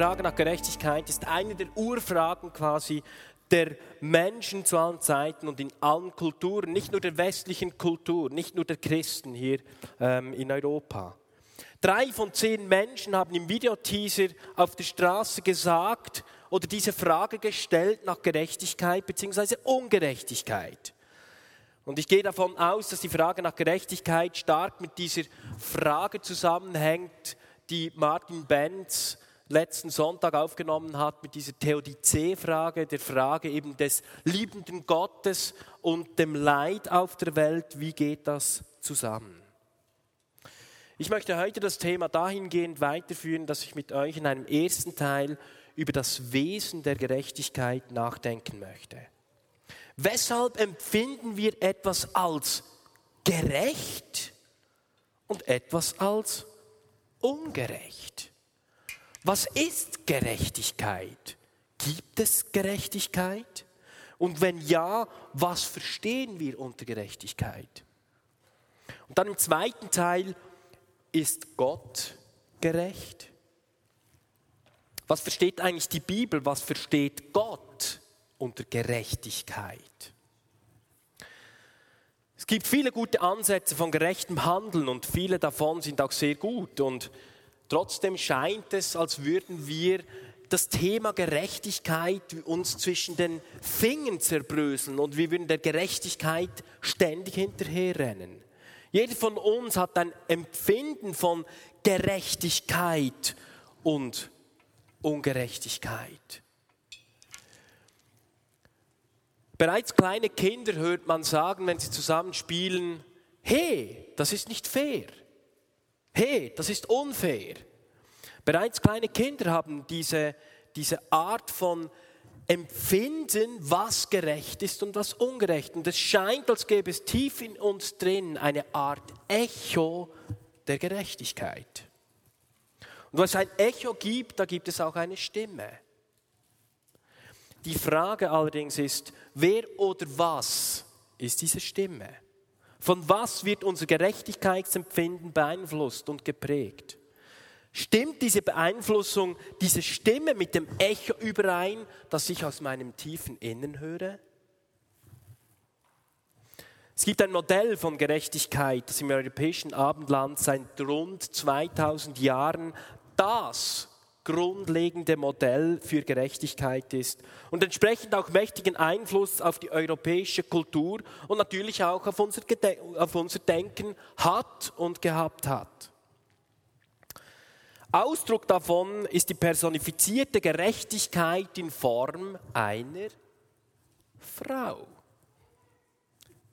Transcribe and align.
Frage 0.00 0.22
nach 0.22 0.34
Gerechtigkeit 0.34 1.10
ist 1.10 1.26
eine 1.28 1.54
der 1.54 1.66
Urfragen 1.76 2.54
quasi 2.54 3.02
der 3.50 3.76
Menschen 4.00 4.64
zu 4.64 4.78
allen 4.78 4.98
Zeiten 5.02 5.46
und 5.46 5.60
in 5.60 5.70
allen 5.82 6.16
Kulturen, 6.16 6.72
nicht 6.72 6.90
nur 6.90 7.02
der 7.02 7.18
westlichen 7.18 7.76
Kultur, 7.76 8.30
nicht 8.30 8.54
nur 8.54 8.64
der 8.64 8.78
Christen 8.78 9.34
hier 9.34 9.58
ähm, 10.00 10.32
in 10.32 10.50
Europa. 10.50 11.18
Drei 11.82 12.06
von 12.12 12.32
zehn 12.32 12.66
Menschen 12.66 13.14
haben 13.14 13.34
im 13.34 13.46
Videoteaser 13.50 14.28
auf 14.56 14.74
der 14.74 14.84
Straße 14.84 15.42
gesagt, 15.42 16.24
oder 16.48 16.66
diese 16.66 16.94
Frage 16.94 17.38
gestellt 17.38 18.06
nach 18.06 18.22
Gerechtigkeit 18.22 19.04
bzw. 19.04 19.56
Ungerechtigkeit. 19.64 20.94
Und 21.84 21.98
ich 21.98 22.08
gehe 22.08 22.22
davon 22.22 22.56
aus, 22.56 22.88
dass 22.88 23.02
die 23.02 23.10
Frage 23.10 23.42
nach 23.42 23.54
Gerechtigkeit 23.54 24.34
stark 24.38 24.80
mit 24.80 24.96
dieser 24.96 25.24
Frage 25.58 26.22
zusammenhängt, 26.22 27.36
die 27.68 27.92
Martin 27.94 28.46
Benz 28.46 29.18
letzten 29.50 29.90
Sonntag 29.90 30.34
aufgenommen 30.34 30.96
hat, 30.96 31.22
mit 31.22 31.34
dieser 31.34 31.58
Theodizee-Frage, 31.58 32.86
der 32.86 33.00
Frage 33.00 33.50
eben 33.50 33.76
des 33.76 34.02
liebenden 34.24 34.86
Gottes 34.86 35.54
und 35.82 36.18
dem 36.18 36.34
Leid 36.34 36.90
auf 36.90 37.16
der 37.16 37.36
Welt. 37.36 37.80
Wie 37.80 37.92
geht 37.92 38.26
das 38.26 38.64
zusammen? 38.80 39.42
Ich 40.98 41.10
möchte 41.10 41.36
heute 41.36 41.60
das 41.60 41.78
Thema 41.78 42.08
dahingehend 42.08 42.80
weiterführen, 42.80 43.46
dass 43.46 43.64
ich 43.64 43.74
mit 43.74 43.92
euch 43.92 44.16
in 44.16 44.26
einem 44.26 44.46
ersten 44.46 44.94
Teil 44.94 45.38
über 45.74 45.92
das 45.92 46.32
Wesen 46.32 46.82
der 46.82 46.94
Gerechtigkeit 46.94 47.90
nachdenken 47.90 48.58
möchte. 48.60 48.98
Weshalb 49.96 50.60
empfinden 50.60 51.36
wir 51.36 51.60
etwas 51.62 52.14
als 52.14 52.62
gerecht 53.24 54.32
und 55.26 55.48
etwas 55.48 55.98
als 55.98 56.46
ungerecht? 57.20 58.30
Was 59.22 59.46
ist 59.54 60.06
Gerechtigkeit? 60.06 61.36
Gibt 61.78 62.20
es 62.20 62.52
Gerechtigkeit? 62.52 63.64
Und 64.18 64.40
wenn 64.40 64.60
ja, 64.60 65.08
was 65.32 65.64
verstehen 65.64 66.38
wir 66.40 66.58
unter 66.58 66.84
Gerechtigkeit? 66.84 67.84
Und 69.08 69.18
dann 69.18 69.26
im 69.26 69.38
zweiten 69.38 69.90
Teil, 69.90 70.34
ist 71.12 71.56
Gott 71.56 72.14
gerecht? 72.60 73.30
Was 75.08 75.20
versteht 75.20 75.60
eigentlich 75.60 75.88
die 75.88 76.00
Bibel? 76.00 76.44
Was 76.44 76.62
versteht 76.62 77.32
Gott 77.32 78.00
unter 78.38 78.64
Gerechtigkeit? 78.64 80.12
Es 82.36 82.46
gibt 82.46 82.66
viele 82.66 82.92
gute 82.92 83.20
Ansätze 83.20 83.74
von 83.74 83.90
gerechtem 83.90 84.44
Handeln 84.44 84.88
und 84.88 85.04
viele 85.04 85.38
davon 85.38 85.82
sind 85.82 86.00
auch 86.00 86.12
sehr 86.12 86.36
gut. 86.36 86.80
Und 86.80 87.10
trotzdem 87.70 88.18
scheint 88.18 88.74
es, 88.74 88.94
als 88.96 89.24
würden 89.24 89.66
wir 89.66 90.04
das 90.50 90.68
Thema 90.68 91.12
Gerechtigkeit 91.12 92.34
uns 92.44 92.76
zwischen 92.76 93.16
den 93.16 93.40
Fingern 93.62 94.20
zerbröseln 94.20 94.98
und 94.98 95.16
wir 95.16 95.30
würden 95.30 95.46
der 95.46 95.58
Gerechtigkeit 95.58 96.50
ständig 96.82 97.36
hinterherrennen. 97.36 98.42
Jeder 98.92 99.14
von 99.14 99.38
uns 99.38 99.76
hat 99.76 99.96
ein 99.96 100.12
Empfinden 100.26 101.14
von 101.14 101.46
Gerechtigkeit 101.84 103.36
und 103.84 104.30
Ungerechtigkeit. 105.00 106.42
Bereits 109.56 109.94
kleine 109.94 110.28
Kinder 110.28 110.72
hört 110.74 111.06
man 111.06 111.22
sagen, 111.22 111.66
wenn 111.66 111.78
sie 111.78 111.90
zusammen 111.90 112.34
spielen, 112.34 113.04
hey, 113.42 114.12
das 114.16 114.32
ist 114.32 114.48
nicht 114.48 114.66
fair. 114.66 115.06
Hey, 116.12 116.52
das 116.56 116.70
ist 116.70 116.88
unfair. 116.88 117.54
Bereits 118.50 118.82
kleine 118.82 119.06
Kinder 119.06 119.52
haben 119.52 119.86
diese, 119.86 120.34
diese 120.74 121.00
Art 121.12 121.52
von 121.52 121.88
Empfinden, 122.48 123.48
was 123.60 124.10
gerecht 124.10 124.64
ist 124.64 124.82
und 124.82 124.96
was 124.96 125.12
ungerecht. 125.12 125.76
Und 125.76 125.86
es 125.86 125.96
scheint, 125.96 126.50
als 126.50 126.66
gäbe 126.66 126.90
es 126.90 127.04
tief 127.04 127.42
in 127.42 127.56
uns 127.56 127.96
drin 127.96 128.36
eine 128.36 128.64
Art 128.74 129.04
Echo 129.28 130.12
der 130.66 130.80
Gerechtigkeit. 130.80 131.84
Und 133.12 133.20
wo 133.20 133.22
es 133.22 133.36
ein 133.36 133.48
Echo 133.56 133.94
gibt, 133.94 134.40
da 134.40 134.46
gibt 134.46 134.66
es 134.66 134.80
auch 134.80 134.96
eine 134.96 135.16
Stimme. 135.16 135.70
Die 137.64 137.78
Frage 137.78 138.32
allerdings 138.32 138.78
ist, 138.78 139.12
wer 139.32 139.62
oder 139.78 140.06
was 140.16 140.84
ist 141.18 141.40
diese 141.40 141.60
Stimme? 141.60 142.08
Von 142.80 143.08
was 143.08 143.44
wird 143.44 143.62
unser 143.62 143.86
Gerechtigkeitsempfinden 143.86 145.32
beeinflusst 145.32 146.08
und 146.08 146.24
geprägt? 146.24 146.96
Stimmt 147.72 148.20
diese 148.20 148.42
Beeinflussung, 148.42 149.36
diese 149.60 149.82
Stimme 149.82 150.34
mit 150.34 150.54
dem 150.54 150.66
Echo 150.78 151.14
überein, 151.20 151.86
das 152.08 152.28
ich 152.28 152.44
aus 152.44 152.60
meinem 152.60 152.96
tiefen 152.96 153.38
Innen 153.38 153.78
höre? 153.78 154.18
Es 156.96 157.04
gibt 157.04 157.22
ein 157.22 157.32
Modell 157.32 157.76
von 157.76 157.96
Gerechtigkeit, 157.96 158.88
das 158.88 159.00
im 159.00 159.10
europäischen 159.10 159.72
Abendland 159.72 160.38
seit 160.38 160.80
rund 160.80 161.22
2000 161.22 162.18
Jahren 162.18 162.74
das 163.16 163.88
grundlegende 164.24 165.16
Modell 165.16 165.80
für 165.80 166.02
Gerechtigkeit 166.02 166.92
ist 166.92 167.22
und 167.50 167.62
entsprechend 167.62 168.14
auch 168.14 168.28
mächtigen 168.28 168.76
Einfluss 168.76 169.40
auf 169.40 169.58
die 169.58 169.70
europäische 169.70 170.42
Kultur 170.42 171.00
und 171.26 171.38
natürlich 171.38 171.82
auch 171.82 172.06
auf 172.06 172.18
unser, 172.18 172.42
auf 172.98 173.14
unser 173.14 173.38
Denken 173.38 173.96
hat 174.16 174.72
und 174.76 175.00
gehabt 175.00 175.46
hat. 175.46 175.90
Ausdruck 177.92 178.46
davon 178.46 179.04
ist 179.06 179.30
die 179.30 179.34
personifizierte 179.34 180.40
Gerechtigkeit 180.40 181.58
in 181.58 181.72
Form 181.72 182.38
einer 182.52 183.08
Frau. 184.18 184.86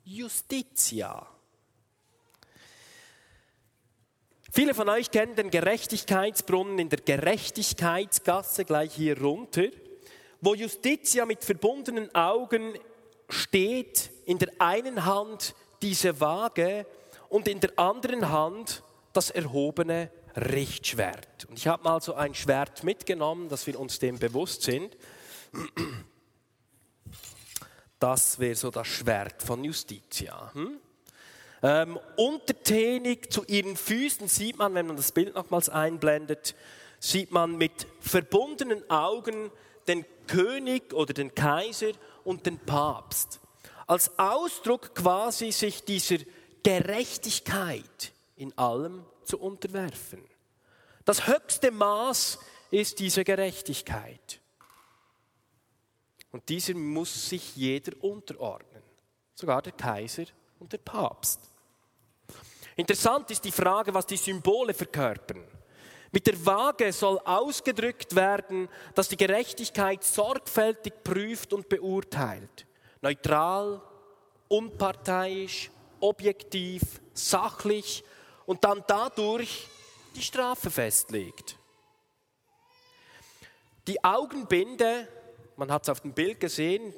Justitia. 0.02 1.24
Viele 4.50 4.74
von 4.74 4.88
euch 4.88 5.12
kennen 5.12 5.36
den 5.36 5.50
Gerechtigkeitsbrunnen 5.50 6.78
in 6.80 6.88
der 6.88 7.00
Gerechtigkeitsgasse 7.00 8.64
gleich 8.64 8.94
hier 8.94 9.20
runter, 9.20 9.68
wo 10.40 10.54
Justitia 10.54 11.24
mit 11.24 11.44
verbundenen 11.44 12.12
Augen 12.16 12.72
steht, 13.28 14.10
in 14.24 14.38
der 14.38 14.48
einen 14.58 15.04
Hand 15.04 15.54
diese 15.82 16.20
Waage 16.20 16.84
und 17.28 17.46
in 17.46 17.60
der 17.60 17.78
anderen 17.78 18.28
Hand 18.28 18.82
das 19.12 19.30
erhobene 19.30 20.10
Richtschwert. 20.38 21.46
Und 21.46 21.58
ich 21.58 21.66
habe 21.66 21.82
mal 21.84 22.00
so 22.00 22.14
ein 22.14 22.34
Schwert 22.34 22.84
mitgenommen, 22.84 23.48
dass 23.48 23.66
wir 23.66 23.78
uns 23.78 23.98
dem 23.98 24.18
bewusst 24.18 24.62
sind. 24.62 24.96
Das 27.98 28.38
wäre 28.38 28.54
so 28.54 28.70
das 28.70 28.86
Schwert 28.86 29.42
von 29.42 29.64
Justitia. 29.64 30.52
Hm? 30.54 30.78
Ähm, 31.62 31.98
untertänig 32.16 33.32
zu 33.32 33.44
ihren 33.44 33.76
Füßen 33.76 34.28
sieht 34.28 34.58
man, 34.58 34.74
wenn 34.74 34.86
man 34.86 34.96
das 34.96 35.10
Bild 35.10 35.34
nochmals 35.34 35.68
einblendet, 35.68 36.54
sieht 37.00 37.32
man 37.32 37.56
mit 37.56 37.86
verbundenen 38.00 38.88
Augen 38.90 39.50
den 39.88 40.04
König 40.26 40.92
oder 40.92 41.12
den 41.14 41.34
Kaiser 41.34 41.92
und 42.24 42.46
den 42.46 42.58
Papst. 42.58 43.40
Als 43.86 44.18
Ausdruck 44.18 44.94
quasi 44.94 45.50
sich 45.50 45.84
dieser 45.84 46.18
Gerechtigkeit 46.62 48.12
in 48.36 48.56
allem 48.56 49.04
zu 49.24 49.38
unterwerfen. 49.38 50.22
Das 51.08 51.26
höchste 51.26 51.70
Maß 51.70 52.38
ist 52.70 52.98
diese 52.98 53.24
Gerechtigkeit. 53.24 54.40
Und 56.32 56.46
dieser 56.50 56.74
muss 56.74 57.30
sich 57.30 57.56
jeder 57.56 57.92
unterordnen, 58.04 58.82
sogar 59.34 59.62
der 59.62 59.72
Kaiser 59.72 60.24
und 60.58 60.70
der 60.70 60.76
Papst. 60.76 61.40
Interessant 62.76 63.30
ist 63.30 63.42
die 63.42 63.50
Frage, 63.50 63.94
was 63.94 64.04
die 64.04 64.18
Symbole 64.18 64.74
verkörpern. 64.74 65.42
Mit 66.12 66.26
der 66.26 66.44
Waage 66.44 66.92
soll 66.92 67.18
ausgedrückt 67.24 68.14
werden, 68.14 68.68
dass 68.94 69.08
die 69.08 69.16
Gerechtigkeit 69.16 70.04
sorgfältig 70.04 70.92
prüft 71.02 71.54
und 71.54 71.70
beurteilt. 71.70 72.66
Neutral, 73.00 73.80
unparteiisch, 74.48 75.70
objektiv, 76.00 76.82
sachlich 77.14 78.04
und 78.44 78.62
dann 78.62 78.84
dadurch 78.86 79.70
die 80.14 80.22
Strafe 80.22 80.70
festlegt. 80.70 81.56
Die 83.86 84.02
Augenbinde, 84.04 85.08
man 85.56 85.72
hat 85.72 85.84
es 85.84 85.88
auf 85.88 86.00
dem 86.00 86.12
Bild 86.12 86.40
gesehen, 86.40 86.92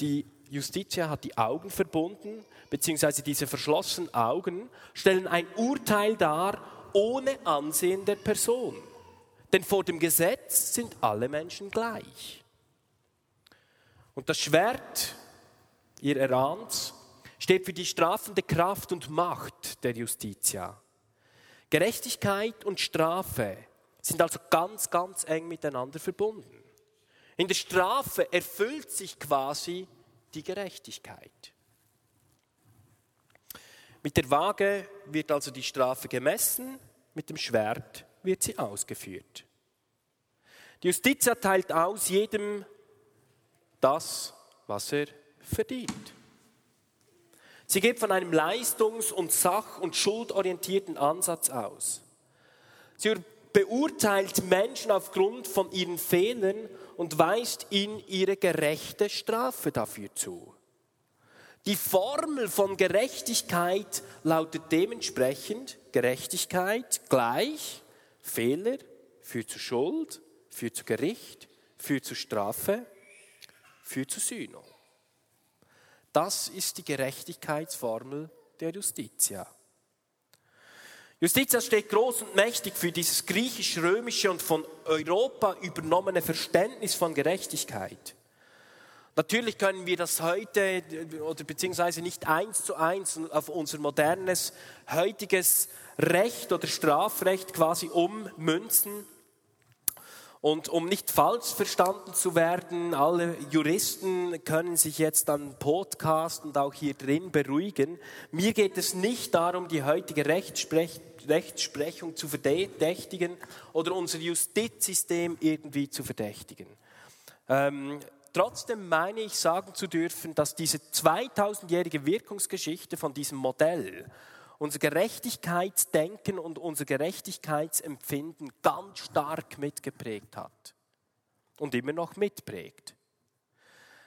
die 0.00 0.26
Justitia 0.50 1.08
hat 1.08 1.24
die 1.24 1.36
Augen 1.38 1.70
verbunden, 1.70 2.44
beziehungsweise 2.70 3.22
diese 3.22 3.46
verschlossenen 3.46 4.12
Augen 4.12 4.68
stellen 4.92 5.26
ein 5.26 5.46
Urteil 5.56 6.16
dar 6.16 6.90
ohne 6.92 7.38
Ansehen 7.44 8.04
der 8.04 8.16
Person. 8.16 8.76
Denn 9.52 9.64
vor 9.64 9.84
dem 9.84 9.98
Gesetz 9.98 10.74
sind 10.74 10.96
alle 11.00 11.28
Menschen 11.28 11.70
gleich. 11.70 12.44
Und 14.14 14.28
das 14.28 14.38
Schwert, 14.38 15.16
ihr 16.00 16.16
erahnt, 16.16 16.94
steht 17.38 17.64
für 17.64 17.72
die 17.72 17.86
strafende 17.86 18.42
Kraft 18.42 18.92
und 18.92 19.10
Macht 19.10 19.82
der 19.84 19.92
Justitia. 19.92 20.80
Gerechtigkeit 21.74 22.64
und 22.64 22.78
Strafe 22.78 23.56
sind 24.00 24.22
also 24.22 24.38
ganz, 24.48 24.90
ganz 24.90 25.24
eng 25.24 25.48
miteinander 25.48 25.98
verbunden. 25.98 26.62
In 27.36 27.48
der 27.48 27.56
Strafe 27.56 28.32
erfüllt 28.32 28.92
sich 28.92 29.18
quasi 29.18 29.88
die 30.34 30.44
Gerechtigkeit. 30.44 31.52
Mit 34.04 34.16
der 34.16 34.30
Waage 34.30 34.88
wird 35.06 35.32
also 35.32 35.50
die 35.50 35.64
Strafe 35.64 36.06
gemessen, 36.06 36.78
mit 37.12 37.28
dem 37.28 37.36
Schwert 37.36 38.06
wird 38.22 38.44
sie 38.44 38.56
ausgeführt. 38.56 39.44
Die 40.80 40.86
Justiz 40.86 41.26
erteilt 41.26 41.72
aus 41.72 42.08
jedem 42.08 42.64
das, 43.80 44.32
was 44.68 44.92
er 44.92 45.06
verdient. 45.40 46.14
Sie 47.66 47.80
geht 47.80 47.98
von 47.98 48.12
einem 48.12 48.32
leistungs- 48.32 49.12
und 49.12 49.32
sach- 49.32 49.80
und 49.80 49.96
schuldorientierten 49.96 50.96
Ansatz 50.96 51.50
aus. 51.50 52.02
Sie 52.96 53.14
beurteilt 53.52 54.44
Menschen 54.50 54.90
aufgrund 54.90 55.46
von 55.48 55.70
ihren 55.72 55.98
Fehlern 55.98 56.68
und 56.96 57.18
weist 57.18 57.66
ihnen 57.70 58.02
ihre 58.06 58.36
gerechte 58.36 59.08
Strafe 59.08 59.72
dafür 59.72 60.14
zu. 60.14 60.54
Die 61.66 61.76
Formel 61.76 62.48
von 62.48 62.76
Gerechtigkeit 62.76 64.02
lautet 64.22 64.64
dementsprechend 64.70 65.78
Gerechtigkeit 65.92 67.00
gleich 67.08 67.82
Fehler 68.20 68.78
führt 69.22 69.48
zu 69.48 69.58
Schuld, 69.58 70.20
führt 70.50 70.76
zu 70.76 70.84
Gericht, 70.84 71.48
führt 71.78 72.04
zu 72.04 72.14
Strafe, 72.14 72.86
führt 73.82 74.10
zu 74.10 74.20
Sühnung. 74.20 74.64
Das 76.14 76.46
ist 76.46 76.78
die 76.78 76.84
Gerechtigkeitsformel 76.84 78.30
der 78.60 78.70
Justitia. 78.70 79.48
Justitia 81.18 81.60
steht 81.60 81.88
groß 81.88 82.22
und 82.22 82.36
mächtig 82.36 82.74
für 82.74 82.92
dieses 82.92 83.26
griechisch-römische 83.26 84.30
und 84.30 84.40
von 84.40 84.64
Europa 84.84 85.56
übernommene 85.60 86.22
Verständnis 86.22 86.94
von 86.94 87.14
Gerechtigkeit. 87.14 88.14
Natürlich 89.16 89.58
können 89.58 89.86
wir 89.86 89.96
das 89.96 90.20
heute 90.20 90.84
oder 91.20 91.42
beziehungsweise 91.42 92.00
nicht 92.00 92.28
eins 92.28 92.64
zu 92.64 92.76
eins 92.76 93.18
auf 93.30 93.48
unser 93.48 93.78
modernes 93.78 94.52
heutiges 94.88 95.68
Recht 95.98 96.52
oder 96.52 96.68
Strafrecht 96.68 97.52
quasi 97.52 97.88
ummünzen. 97.88 99.04
Und 100.44 100.68
um 100.68 100.84
nicht 100.84 101.10
falsch 101.10 101.54
verstanden 101.54 102.12
zu 102.12 102.34
werden, 102.34 102.92
alle 102.92 103.34
Juristen 103.50 104.44
können 104.44 104.76
sich 104.76 104.98
jetzt 104.98 105.30
am 105.30 105.58
Podcast 105.58 106.44
und 106.44 106.58
auch 106.58 106.74
hier 106.74 106.92
drin 106.92 107.30
beruhigen. 107.30 107.98
Mir 108.30 108.52
geht 108.52 108.76
es 108.76 108.92
nicht 108.92 109.34
darum, 109.34 109.68
die 109.68 109.84
heutige 109.84 110.26
Rechtsprechung 110.26 112.14
zu 112.14 112.28
verdächtigen 112.28 113.38
oder 113.72 113.94
unser 113.94 114.18
Justizsystem 114.18 115.38
irgendwie 115.40 115.88
zu 115.88 116.04
verdächtigen. 116.04 116.66
Ähm, 117.48 118.00
trotzdem 118.34 118.86
meine 118.86 119.20
ich 119.20 119.38
sagen 119.38 119.74
zu 119.74 119.86
dürfen, 119.86 120.34
dass 120.34 120.54
diese 120.54 120.76
2000-jährige 120.76 122.04
Wirkungsgeschichte 122.04 122.98
von 122.98 123.14
diesem 123.14 123.38
Modell 123.38 124.10
unser 124.58 124.78
Gerechtigkeitsdenken 124.78 126.38
und 126.38 126.58
unser 126.58 126.84
Gerechtigkeitsempfinden 126.84 128.52
ganz 128.62 129.00
stark 129.00 129.58
mitgeprägt 129.58 130.36
hat 130.36 130.74
und 131.58 131.74
immer 131.74 131.92
noch 131.92 132.16
mitprägt. 132.16 132.94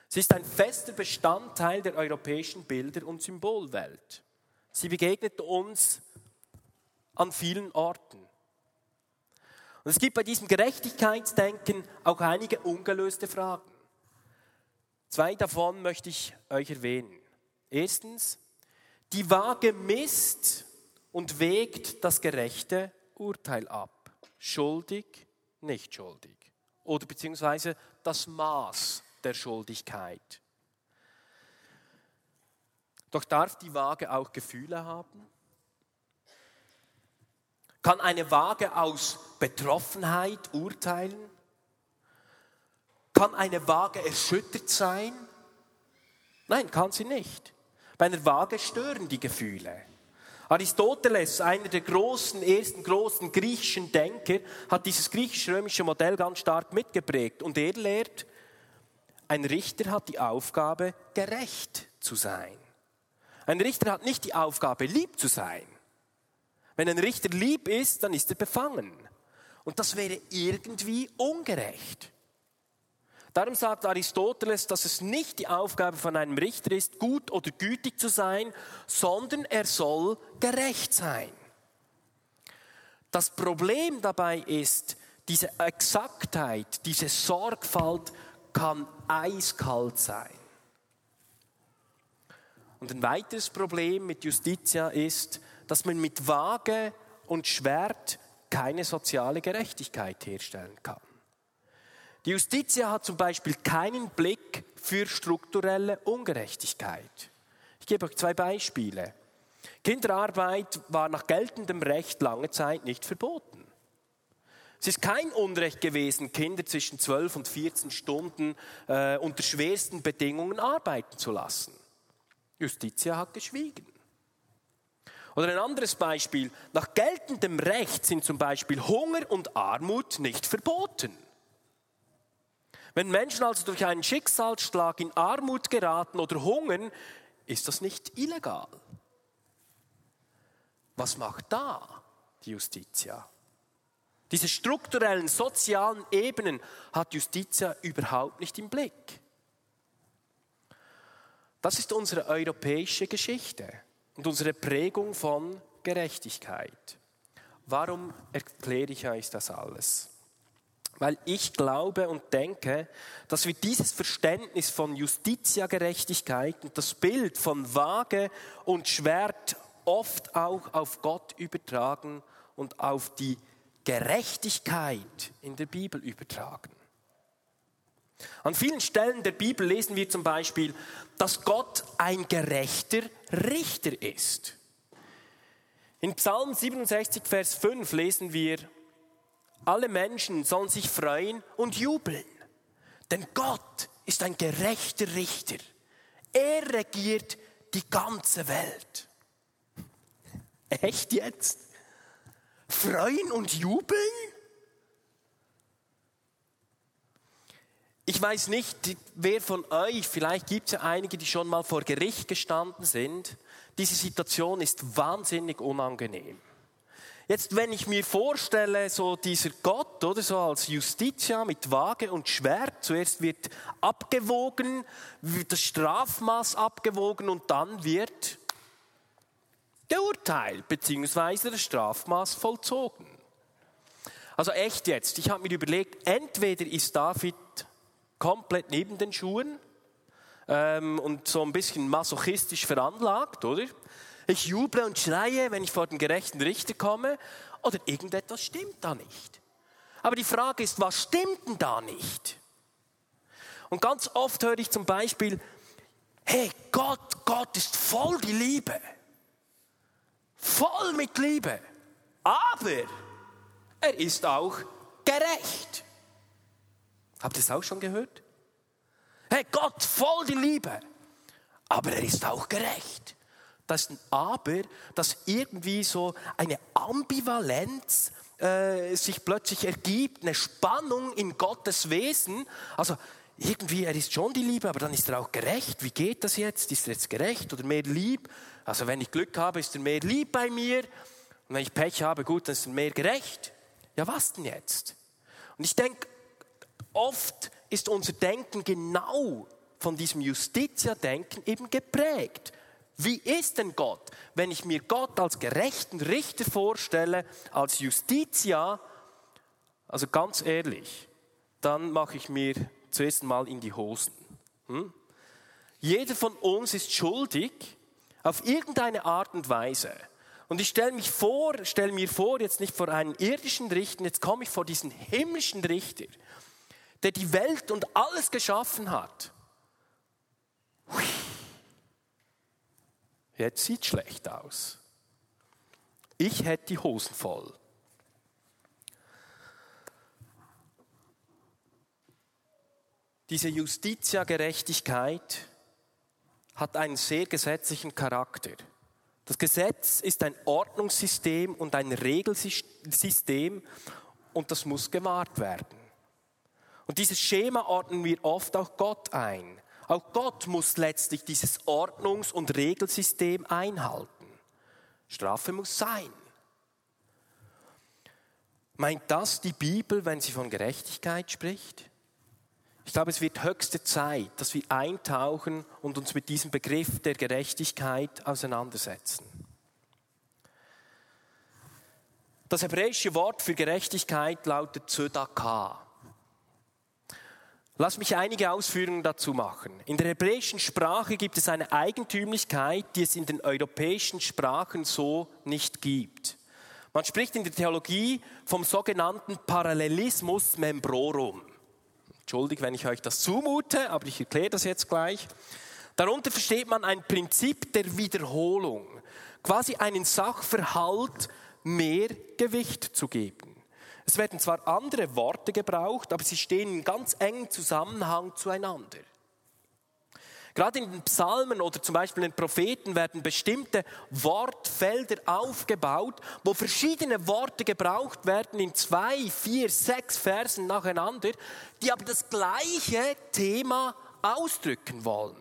Sie 0.07 0.21
ist 0.21 0.33
ein 0.33 0.45
fester 0.45 0.93
Bestandteil 0.93 1.81
der 1.81 1.95
europäischen 1.95 2.63
Bilder- 2.63 3.05
und 3.05 3.21
Symbolwelt. 3.21 4.23
Sie 4.71 4.89
begegnet 4.89 5.41
uns 5.41 6.01
an 7.15 7.31
vielen 7.31 7.71
Orten. 7.73 8.17
Und 9.83 9.91
es 9.91 9.99
gibt 9.99 10.15
bei 10.15 10.23
diesem 10.23 10.47
Gerechtigkeitsdenken 10.47 11.83
auch 12.03 12.21
einige 12.21 12.59
ungelöste 12.59 13.27
Fragen. 13.27 13.69
Zwei 15.09 15.35
davon 15.35 15.81
möchte 15.81 16.09
ich 16.09 16.33
euch 16.49 16.69
erwähnen. 16.69 17.11
Erstens, 17.69 18.37
die 19.13 19.29
Waage 19.29 19.73
misst 19.73 20.65
und 21.11 21.39
wägt 21.39 22.03
das 22.03 22.21
gerechte 22.21 22.91
Urteil 23.15 23.67
ab. 23.67 24.11
Schuldig, 24.37 25.27
nicht 25.61 25.93
schuldig. 25.93 26.37
Oder 26.83 27.05
beziehungsweise 27.05 27.75
das 28.03 28.27
Maß 28.27 29.03
der 29.23 29.33
Schuldigkeit. 29.33 30.41
Doch 33.11 33.23
darf 33.23 33.57
die 33.57 33.73
Waage 33.73 34.11
auch 34.11 34.31
Gefühle 34.31 34.83
haben? 34.83 35.27
Kann 37.81 38.01
eine 38.01 38.29
Waage 38.29 38.75
aus 38.75 39.17
Betroffenheit 39.39 40.53
urteilen? 40.53 41.29
Kann 43.13 43.33
eine 43.33 43.65
Waage 43.67 44.05
erschüttert 44.05 44.69
sein? 44.69 45.13
Nein, 46.47 46.69
kann 46.69 46.91
sie 46.91 47.05
nicht. 47.05 47.53
Bei 47.97 48.05
einer 48.05 48.23
Waage 48.23 48.59
stören 48.59 49.07
die 49.07 49.19
Gefühle. 49.19 49.75
Aristoteles, 50.49 51.41
einer 51.41 51.67
der 51.67 51.81
großen, 51.81 52.41
ersten 52.41 52.83
großen 52.83 53.31
griechischen 53.31 53.91
Denker, 53.91 54.39
hat 54.69 54.85
dieses 54.85 55.11
griechisch-römische 55.11 55.83
Modell 55.83 56.15
ganz 56.15 56.39
stark 56.39 56.71
mitgeprägt. 56.71 57.43
Und 57.43 57.57
er 57.57 57.73
lehrt, 57.73 58.25
ein 59.27 59.43
Richter 59.43 59.91
hat 59.91 60.07
die 60.07 60.19
Aufgabe, 60.19 60.93
gerecht 61.13 61.87
zu 61.99 62.15
sein. 62.15 62.57
Ein 63.45 63.59
Richter 63.59 63.91
hat 63.91 64.05
nicht 64.05 64.23
die 64.23 64.35
Aufgabe, 64.35 64.85
lieb 64.85 65.19
zu 65.19 65.27
sein. 65.27 65.65
Wenn 66.77 66.87
ein 66.87 66.99
Richter 66.99 67.29
lieb 67.29 67.67
ist, 67.67 68.03
dann 68.03 68.13
ist 68.13 68.29
er 68.29 68.35
befangen. 68.35 68.93
Und 69.65 69.79
das 69.79 69.95
wäre 69.97 70.21
irgendwie 70.29 71.09
ungerecht. 71.17 72.11
Darum 73.33 73.55
sagt 73.55 73.85
Aristoteles, 73.85 74.67
dass 74.67 74.85
es 74.85 75.01
nicht 75.01 75.39
die 75.39 75.47
Aufgabe 75.47 75.97
von 75.97 76.15
einem 76.15 76.37
Richter 76.37 76.71
ist, 76.71 76.97
gut 76.97 77.31
oder 77.31 77.51
gütig 77.51 77.99
zu 77.99 78.09
sein, 78.09 78.53
sondern 78.87 79.45
er 79.45 79.65
soll 79.65 80.17
gerecht 80.39 80.93
sein. 80.93 81.31
Das 83.11 83.29
Problem 83.29 84.01
dabei 84.01 84.39
ist, 84.39 84.97
diese 85.27 85.49
Exaktheit, 85.59 86.85
diese 86.85 87.09
Sorgfalt 87.09 88.11
kann 88.53 88.87
eiskalt 89.07 89.99
sein. 89.99 90.31
Und 92.79 92.91
ein 92.91 93.01
weiteres 93.01 93.49
Problem 93.49 94.05
mit 94.05 94.23
Justitia 94.23 94.89
ist, 94.89 95.41
dass 95.67 95.85
man 95.85 95.99
mit 95.99 96.27
Waage 96.27 96.93
und 97.25 97.47
Schwert 97.47 98.19
keine 98.49 98.83
soziale 98.83 99.41
Gerechtigkeit 99.41 100.25
herstellen 100.25 100.77
kann. 100.81 101.01
Die 102.27 102.33
Justitia 102.33 102.91
hat 102.91 103.05
zum 103.05 103.15
Beispiel 103.15 103.55
keinen 103.63 104.09
Blick 104.09 104.65
für 104.75 105.05
strukturelle 105.05 105.97
Ungerechtigkeit. 105.99 107.31
Ich 107.79 107.85
gebe 107.85 108.05
euch 108.05 108.17
zwei 108.17 108.33
Beispiele. 108.33 109.13
Kinderarbeit 109.81 110.81
war 110.89 111.07
nach 111.07 111.25
geltendem 111.25 111.81
Recht 111.81 112.21
lange 112.21 112.49
Zeit 112.51 112.83
nicht 112.83 113.05
verboten. 113.05 113.65
Es 114.81 114.87
ist 114.87 115.01
kein 115.01 115.31
Unrecht 115.31 115.79
gewesen, 115.79 116.33
Kinder 116.33 116.65
zwischen 116.65 116.99
12 116.99 117.37
und 117.37 117.47
14 117.47 117.91
Stunden 117.91 118.57
äh, 118.89 119.15
unter 119.19 119.41
schwersten 119.41 120.01
Bedingungen 120.01 120.59
arbeiten 120.59 121.17
zu 121.17 121.31
lassen. 121.31 121.73
Justitia 122.59 123.15
hat 123.15 123.33
geschwiegen. 123.33 123.87
Oder 125.37 125.53
ein 125.53 125.59
anderes 125.59 125.95
Beispiel. 125.95 126.51
Nach 126.73 126.93
geltendem 126.93 127.57
Recht 127.57 128.05
sind 128.05 128.25
zum 128.25 128.37
Beispiel 128.37 128.85
Hunger 128.85 129.31
und 129.31 129.55
Armut 129.55 130.19
nicht 130.19 130.45
verboten. 130.45 131.17
Wenn 132.97 133.11
Menschen 133.11 133.43
also 133.43 133.63
durch 133.63 133.85
einen 133.85 134.01
Schicksalsschlag 134.01 134.99
in 134.99 135.15
Armut 135.15 135.69
geraten 135.69 136.19
oder 136.19 136.41
hungern, 136.41 136.91
ist 137.45 137.67
das 137.67 137.79
nicht 137.79 138.17
illegal. 138.17 138.67
Was 140.95 141.15
macht 141.15 141.45
da 141.49 142.01
die 142.43 142.53
Justitia? 142.53 143.29
Diese 144.31 144.47
strukturellen 144.47 145.27
sozialen 145.27 146.07
Ebenen 146.09 146.59
hat 146.91 147.13
Justitia 147.13 147.75
überhaupt 147.83 148.39
nicht 148.39 148.57
im 148.57 148.67
Blick. 148.67 149.19
Das 151.61 151.77
ist 151.77 151.93
unsere 151.93 152.25
europäische 152.25 153.05
Geschichte 153.05 153.71
und 154.15 154.25
unsere 154.25 154.55
Prägung 154.55 155.13
von 155.13 155.61
Gerechtigkeit. 155.83 156.97
Warum 157.67 158.11
erkläre 158.33 158.91
ich 158.91 159.07
euch 159.07 159.29
das 159.29 159.51
alles? 159.51 160.16
Weil 160.99 161.17
ich 161.25 161.53
glaube 161.53 162.09
und 162.09 162.33
denke, 162.33 162.87
dass 163.27 163.45
wir 163.45 163.53
dieses 163.53 163.91
Verständnis 163.91 164.69
von 164.69 164.95
Justitiagerechtigkeit 164.95 166.63
und 166.63 166.77
das 166.77 166.95
Bild 166.95 167.37
von 167.37 167.73
Waage 167.75 168.31
und 168.65 168.87
Schwert 168.87 169.57
oft 169.85 170.35
auch 170.35 170.73
auf 170.73 171.01
Gott 171.01 171.35
übertragen 171.37 172.23
und 172.55 172.79
auf 172.79 173.13
die 173.15 173.37
Gerechtigkeit 173.83 175.31
in 175.41 175.55
der 175.55 175.67
Bibel 175.67 176.01
übertragen. 176.01 176.71
An 178.43 178.55
vielen 178.55 178.81
Stellen 178.81 179.23
der 179.23 179.31
Bibel 179.31 179.67
lesen 179.67 179.95
wir 179.95 180.09
zum 180.09 180.23
Beispiel, 180.23 180.73
dass 181.17 181.43
Gott 181.43 181.83
ein 181.97 182.27
gerechter 182.27 183.01
Richter 183.31 184.01
ist. 184.01 184.55
In 185.99 186.15
Psalm 186.15 186.53
67, 186.53 187.23
Vers 187.25 187.55
5 187.55 187.91
lesen 187.93 188.33
wir, 188.33 188.57
alle 189.65 189.89
Menschen 189.89 190.43
sollen 190.43 190.69
sich 190.69 190.89
freuen 190.89 191.43
und 191.55 191.77
jubeln, 191.77 192.25
denn 193.11 193.25
Gott 193.33 193.89
ist 194.05 194.23
ein 194.23 194.37
gerechter 194.37 195.13
Richter. 195.15 195.57
Er 196.33 196.73
regiert 196.73 197.37
die 197.73 197.87
ganze 197.89 198.47
Welt. 198.47 199.07
Echt 200.69 201.13
jetzt? 201.13 201.59
Freuen 202.67 203.31
und 203.31 203.53
jubeln? 203.53 203.99
Ich 208.05 208.21
weiß 208.21 208.47
nicht, 208.47 208.95
wer 209.15 209.41
von 209.41 209.65
euch, 209.69 210.07
vielleicht 210.07 210.47
gibt 210.47 210.67
es 210.67 210.71
ja 210.73 210.79
einige, 210.79 211.17
die 211.17 211.25
schon 211.25 211.47
mal 211.47 211.63
vor 211.63 211.81
Gericht 211.81 212.29
gestanden 212.29 212.85
sind. 212.85 213.37
Diese 213.77 213.95
Situation 213.95 214.61
ist 214.61 214.95
wahnsinnig 214.95 215.59
unangenehm. 215.59 216.39
Jetzt, 217.29 217.57
wenn 217.57 217.73
ich 217.73 217.87
mir 217.87 218.05
vorstelle, 218.05 218.89
so 218.89 219.17
dieser 219.17 219.49
Gott, 219.61 220.01
oder 220.01 220.21
so 220.21 220.37
als 220.37 220.67
Justitia 220.67 221.43
mit 221.43 221.69
Waage 221.69 222.09
und 222.09 222.29
Schwert, 222.29 222.85
zuerst 222.85 223.21
wird 223.21 223.49
abgewogen, 223.81 224.85
wird 225.21 225.51
das 225.51 225.59
Strafmaß 225.59 226.55
abgewogen 226.55 227.27
und 227.27 227.51
dann 227.51 227.83
wird 227.83 228.37
geurteilt, 229.89 230.69
beziehungsweise 230.69 231.51
das 231.51 231.59
Strafmaß 231.59 232.35
vollzogen. 232.35 233.05
Also 234.37 234.51
echt 234.51 234.87
jetzt, 234.87 235.19
ich 235.19 235.29
habe 235.29 235.43
mir 235.43 235.51
überlegt, 235.53 236.07
entweder 236.07 236.65
ist 236.65 236.95
David 236.95 237.35
komplett 238.19 238.71
neben 238.71 238.97
den 238.97 239.11
Schuhen 239.11 239.59
ähm, 240.47 240.97
und 240.99 241.27
so 241.27 241.41
ein 241.41 241.51
bisschen 241.51 241.89
masochistisch 241.89 242.65
veranlagt, 242.65 243.43
oder? 243.43 243.65
Ich 244.27 244.45
juble 244.45 244.85
und 244.85 244.99
schreie, 244.99 245.51
wenn 245.51 245.63
ich 245.63 245.71
vor 245.71 245.87
den 245.87 245.97
gerechten 245.97 246.41
Richter 246.41 246.73
komme, 246.73 247.17
oder 247.63 247.79
irgendetwas 247.85 248.43
stimmt 248.43 248.75
da 248.81 248.93
nicht. 248.93 249.41
Aber 250.03 250.15
die 250.15 250.23
Frage 250.23 250.63
ist, 250.63 250.79
was 250.79 251.03
stimmt 251.03 251.47
denn 251.47 251.57
da 251.57 251.81
nicht? 251.81 252.37
Und 253.69 253.81
ganz 253.81 254.09
oft 254.13 254.43
höre 254.43 254.59
ich 254.59 254.69
zum 254.69 254.85
Beispiel, 254.85 255.39
hey, 256.23 256.51
Gott, 256.71 257.25
Gott 257.25 257.55
ist 257.57 257.75
voll 257.75 258.19
die 258.21 258.33
Liebe. 258.33 258.79
Voll 260.35 260.93
mit 260.93 261.17
Liebe. 261.17 261.59
Aber 262.23 262.71
er 263.81 263.99
ist 263.99 264.25
auch 264.25 264.57
gerecht. 265.03 265.83
Habt 267.21 267.35
ihr 267.35 267.41
es 267.41 267.51
auch 267.51 267.63
schon 267.63 267.79
gehört? 267.79 268.21
Hey, 269.29 269.45
Gott, 269.51 269.83
voll 269.83 270.25
die 270.25 270.35
Liebe. 270.35 270.79
Aber 271.69 271.91
er 271.91 272.03
ist 272.03 272.23
auch 272.23 272.47
gerecht. 272.47 273.16
Das 273.67 273.81
ist 273.81 273.91
ein 273.91 273.99
Aber, 274.09 274.61
das 274.95 275.17
irgendwie 275.25 275.83
so 275.83 276.15
eine 276.37 276.57
Ambivalenz 276.73 278.11
äh, 278.39 278.95
sich 278.95 279.23
plötzlich 279.25 279.65
ergibt, 279.65 280.23
eine 280.23 280.33
Spannung 280.33 281.13
in 281.13 281.37
Gottes 281.37 281.89
Wesen. 281.89 282.47
Also 282.77 282.97
irgendwie, 283.37 283.83
er 283.83 283.95
ist 283.95 284.13
schon 284.13 284.33
die 284.33 284.43
Liebe, 284.43 284.69
aber 284.69 284.79
dann 284.79 284.93
ist 284.93 285.09
er 285.09 285.19
auch 285.19 285.31
gerecht. 285.31 285.83
Wie 285.83 285.91
geht 285.91 286.23
das 286.23 286.37
jetzt? 286.37 286.71
Ist 286.71 286.87
er 286.87 286.93
jetzt 286.93 287.09
gerecht 287.09 287.51
oder 287.53 287.63
mehr 287.63 287.83
lieb? 287.83 288.29
Also 288.65 288.87
wenn 288.87 289.01
ich 289.01 289.11
Glück 289.11 289.37
habe, 289.37 289.59
ist 289.59 289.75
er 289.75 289.81
mehr 289.81 289.99
lieb 289.99 290.31
bei 290.31 290.49
mir. 290.49 290.79
Und 291.47 291.55
wenn 291.55 291.61
ich 291.61 291.73
Pech 291.73 292.03
habe, 292.03 292.23
gut, 292.23 292.47
dann 292.47 292.53
ist 292.53 292.65
er 292.65 292.73
mehr 292.73 292.91
gerecht. 292.91 293.53
Ja, 293.95 294.07
was 294.07 294.33
denn 294.33 294.45
jetzt? 294.45 294.95
Und 295.57 295.65
ich 295.65 295.75
denke, 295.75 296.07
oft 296.93 297.51
ist 297.69 297.89
unser 297.89 298.13
Denken 298.13 298.63
genau 298.63 299.47
von 299.79 299.95
diesem 299.95 300.21
Justitia-Denken 300.21 301.43
eben 301.45 301.69
geprägt. 301.69 302.51
Wie 302.97 303.17
ist 303.17 303.57
denn 303.57 303.75
Gott? 303.75 304.09
Wenn 304.35 304.51
ich 304.51 304.65
mir 304.65 304.79
Gott 304.79 305.19
als 305.19 305.39
gerechten 305.39 306.01
Richter 306.01 306.45
vorstelle, 306.45 307.25
als 307.51 307.79
Justitia, 307.79 308.79
also 309.87 310.07
ganz 310.07 310.41
ehrlich, 310.41 311.07
dann 311.61 311.91
mache 311.91 312.17
ich 312.17 312.29
mir 312.29 312.55
zuerst 312.89 313.23
mal 313.23 313.47
in 313.47 313.59
die 313.59 313.73
Hosen. 313.73 314.13
Hm? 314.67 314.93
Jeder 315.79 316.15
von 316.15 316.33
uns 316.33 316.73
ist 316.73 316.91
schuldig 316.91 317.51
auf 318.23 318.45
irgendeine 318.45 319.05
Art 319.05 319.33
und 319.33 319.47
Weise. 319.47 319.93
Und 320.47 320.59
ich 320.59 320.69
stelle 320.69 320.91
mich 320.91 321.11
vor, 321.11 321.53
stelle 321.65 321.91
mir 321.91 322.09
vor, 322.09 322.41
jetzt 322.41 322.59
nicht 322.59 322.75
vor 322.75 322.89
einen 322.89 323.13
irdischen 323.15 323.67
Richter, 323.67 324.05
jetzt 324.05 324.21
komme 324.21 324.43
ich 324.43 324.49
vor 324.49 324.65
diesen 324.65 324.91
himmlischen 324.91 325.63
Richter 325.63 326.05
der 327.03 327.11
die 327.11 327.31
Welt 327.33 327.71
und 327.71 327.95
alles 327.95 328.31
geschaffen 328.31 328.91
hat. 328.91 329.31
Jetzt 333.37 333.63
sieht 333.63 333.85
schlecht 333.85 334.27
aus. 334.27 334.79
Ich 336.17 336.43
hätte 336.43 336.65
die 336.67 336.79
Hosen 336.79 337.13
voll. 337.13 337.53
Diese 343.29 343.49
Justitia-Gerechtigkeit 343.49 345.47
hat 346.55 346.75
einen 346.77 346.95
sehr 346.95 347.25
gesetzlichen 347.25 347.93
Charakter. 347.93 348.51
Das 349.25 349.37
Gesetz 349.37 349.99
ist 349.99 350.23
ein 350.23 350.33
Ordnungssystem 350.45 351.53
und 351.53 351.75
ein 351.75 351.91
Regelsystem 351.91 353.61
und 354.33 354.49
das 354.49 354.65
muss 354.65 354.89
gewahrt 354.89 355.37
werden. 355.37 355.67
Und 356.87 356.97
dieses 356.97 357.19
Schema 357.19 357.65
ordnen 357.65 358.03
wir 358.05 358.23
oft 358.23 358.55
auch 358.55 358.77
Gott 358.77 359.13
ein. 359.13 359.61
Auch 359.87 360.11
Gott 360.11 360.47
muss 360.47 360.77
letztlich 360.77 361.23
dieses 361.23 361.65
Ordnungs- 361.65 362.33
und 362.33 362.55
Regelsystem 362.55 363.45
einhalten. 363.45 364.25
Strafe 365.07 365.53
muss 365.53 365.77
sein. 365.77 366.11
Meint 368.75 369.03
das 369.07 369.41
die 369.41 369.53
Bibel, 369.53 370.05
wenn 370.05 370.21
sie 370.21 370.33
von 370.33 370.49
Gerechtigkeit 370.49 371.31
spricht? 371.31 371.89
Ich 372.85 372.93
glaube, 372.93 373.11
es 373.11 373.21
wird 373.21 373.43
höchste 373.43 373.83
Zeit, 373.83 374.31
dass 374.37 374.53
wir 374.53 374.63
eintauchen 374.69 375.65
und 375.81 375.97
uns 375.97 376.13
mit 376.13 376.29
diesem 376.29 376.51
Begriff 376.51 377.01
der 377.01 377.15
Gerechtigkeit 377.15 378.25
auseinandersetzen. 378.25 379.25
Das 382.49 382.61
hebräische 382.61 383.13
Wort 383.13 383.41
für 383.41 383.55
Gerechtigkeit 383.55 384.45
lautet 384.45 384.89
Zödaka. 384.89 385.86
Lass 387.79 387.99
mich 387.99 388.15
einige 388.15 388.49
Ausführungen 388.49 389.03
dazu 389.03 389.35
machen. 389.35 389.71
In 389.85 389.97
der 389.97 390.07
hebräischen 390.07 390.57
Sprache 390.57 391.15
gibt 391.15 391.37
es 391.37 391.47
eine 391.47 391.71
Eigentümlichkeit, 391.71 392.85
die 392.95 393.03
es 393.03 393.15
in 393.15 393.27
den 393.27 393.39
europäischen 393.41 394.19
Sprachen 394.19 394.83
so 394.83 395.27
nicht 395.45 395.79
gibt. 395.79 396.37
Man 396.91 397.05
spricht 397.05 397.35
in 397.35 397.43
der 397.43 397.53
Theologie 397.53 398.19
vom 398.45 398.63
sogenannten 398.63 399.37
Parallelismus 399.45 400.57
membrorum. 400.57 401.43
Entschuldigt, 402.21 402.63
wenn 402.63 402.73
ich 402.73 402.87
euch 402.87 402.99
das 402.99 403.19
zumute, 403.19 403.91
aber 403.91 404.07
ich 404.07 404.19
erkläre 404.19 404.49
das 404.49 404.63
jetzt 404.63 404.89
gleich. 404.89 405.27
Darunter 405.95 406.31
versteht 406.31 406.67
man 406.67 406.83
ein 406.83 407.03
Prinzip 407.03 407.73
der 407.73 407.95
Wiederholung, 407.95 408.87
quasi 409.43 409.75
einen 409.75 410.03
Sachverhalt 410.03 411.29
mehr 411.63 412.09
Gewicht 412.37 412.83
zu 412.83 413.07
geben. 413.07 413.56
Es 414.07 414.17
werden 414.17 414.39
zwar 414.39 414.65
andere 414.65 415.15
Worte 415.17 415.51
gebraucht, 415.51 416.13
aber 416.13 416.23
sie 416.23 416.37
stehen 416.37 416.69
in 416.69 416.83
ganz 416.83 417.17
engem 417.19 417.49
Zusammenhang 417.49 418.33
zueinander. 418.37 418.99
Gerade 420.55 420.79
in 420.79 420.89
den 420.89 421.01
Psalmen 421.03 421.61
oder 421.61 421.79
zum 421.81 421.93
Beispiel 421.93 422.23
in 422.23 422.31
den 422.31 422.35
Propheten 422.35 422.95
werden 422.95 423.21
bestimmte 423.21 423.83
Wortfelder 424.09 425.17
aufgebaut, 425.25 426.19
wo 426.43 426.53
verschiedene 426.53 427.27
Worte 427.27 427.65
gebraucht 427.65 428.25
werden 428.25 428.59
in 428.59 428.73
zwei, 428.73 429.29
vier, 429.29 429.69
sechs 429.69 430.17
Versen 430.17 430.65
nacheinander, 430.65 431.31
die 431.81 431.91
aber 431.91 432.05
das 432.05 432.27
gleiche 432.29 433.15
Thema 433.33 433.93
ausdrücken 434.21 435.03
wollen. 435.05 435.35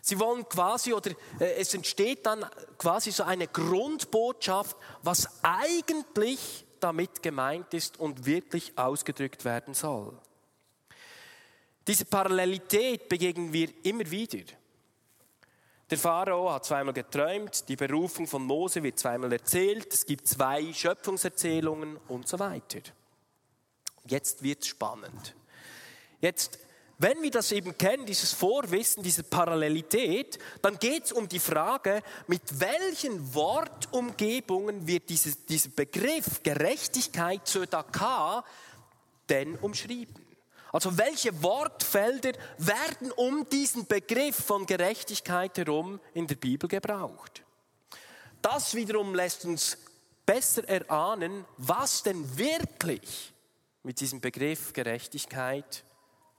Sie 0.00 0.18
wollen 0.20 0.48
quasi, 0.48 0.94
oder 0.94 1.10
äh, 1.40 1.56
es 1.56 1.74
entsteht 1.74 2.24
dann 2.24 2.46
quasi 2.78 3.10
so 3.10 3.24
eine 3.24 3.48
Grundbotschaft, 3.48 4.76
was 5.02 5.28
eigentlich 5.42 6.65
damit 6.86 7.22
gemeint 7.22 7.74
ist 7.74 7.98
und 7.98 8.26
wirklich 8.26 8.78
ausgedrückt 8.78 9.44
werden 9.44 9.74
soll. 9.74 10.16
Diese 11.86 12.04
Parallelität 12.04 13.08
begegnen 13.08 13.52
wir 13.52 13.68
immer 13.84 14.08
wieder. 14.10 14.44
Der 15.90 15.98
Pharao 15.98 16.52
hat 16.52 16.64
zweimal 16.64 16.94
geträumt, 16.94 17.68
die 17.68 17.76
Berufung 17.76 18.26
von 18.26 18.42
Mose 18.42 18.82
wird 18.82 18.98
zweimal 18.98 19.32
erzählt, 19.32 19.92
es 19.92 20.04
gibt 20.04 20.26
zwei 20.26 20.72
Schöpfungserzählungen 20.72 21.96
und 22.08 22.26
so 22.26 22.38
weiter. 22.38 22.80
Jetzt 24.04 24.42
wird 24.42 24.62
es 24.62 24.68
spannend. 24.68 25.36
Jetzt, 26.20 26.58
wenn 26.98 27.20
wir 27.22 27.30
das 27.30 27.52
eben 27.52 27.76
kennen, 27.76 28.06
dieses 28.06 28.32
Vorwissen, 28.32 29.02
diese 29.02 29.22
Parallelität, 29.22 30.38
dann 30.62 30.78
geht 30.78 31.04
es 31.04 31.12
um 31.12 31.28
die 31.28 31.38
Frage, 31.38 32.02
mit 32.26 32.42
welchen 32.58 33.34
Wortumgebungen 33.34 34.86
wird 34.86 35.10
dieses, 35.10 35.44
dieser 35.44 35.68
Begriff 35.70 36.42
Gerechtigkeit 36.42 37.46
Zödaka 37.46 38.44
denn 39.28 39.56
umschrieben? 39.56 40.24
Also 40.72 40.96
welche 40.96 41.42
Wortfelder 41.42 42.32
werden 42.58 43.12
um 43.12 43.48
diesen 43.48 43.86
Begriff 43.86 44.36
von 44.36 44.66
Gerechtigkeit 44.66 45.56
herum 45.58 46.00
in 46.14 46.26
der 46.26 46.36
Bibel 46.36 46.68
gebraucht? 46.68 47.42
Das 48.40 48.74
wiederum 48.74 49.14
lässt 49.14 49.44
uns 49.44 49.76
besser 50.24 50.68
erahnen, 50.68 51.44
was 51.56 52.02
denn 52.02 52.36
wirklich 52.38 53.32
mit 53.82 54.00
diesem 54.00 54.20
Begriff 54.20 54.72
Gerechtigkeit 54.72 55.84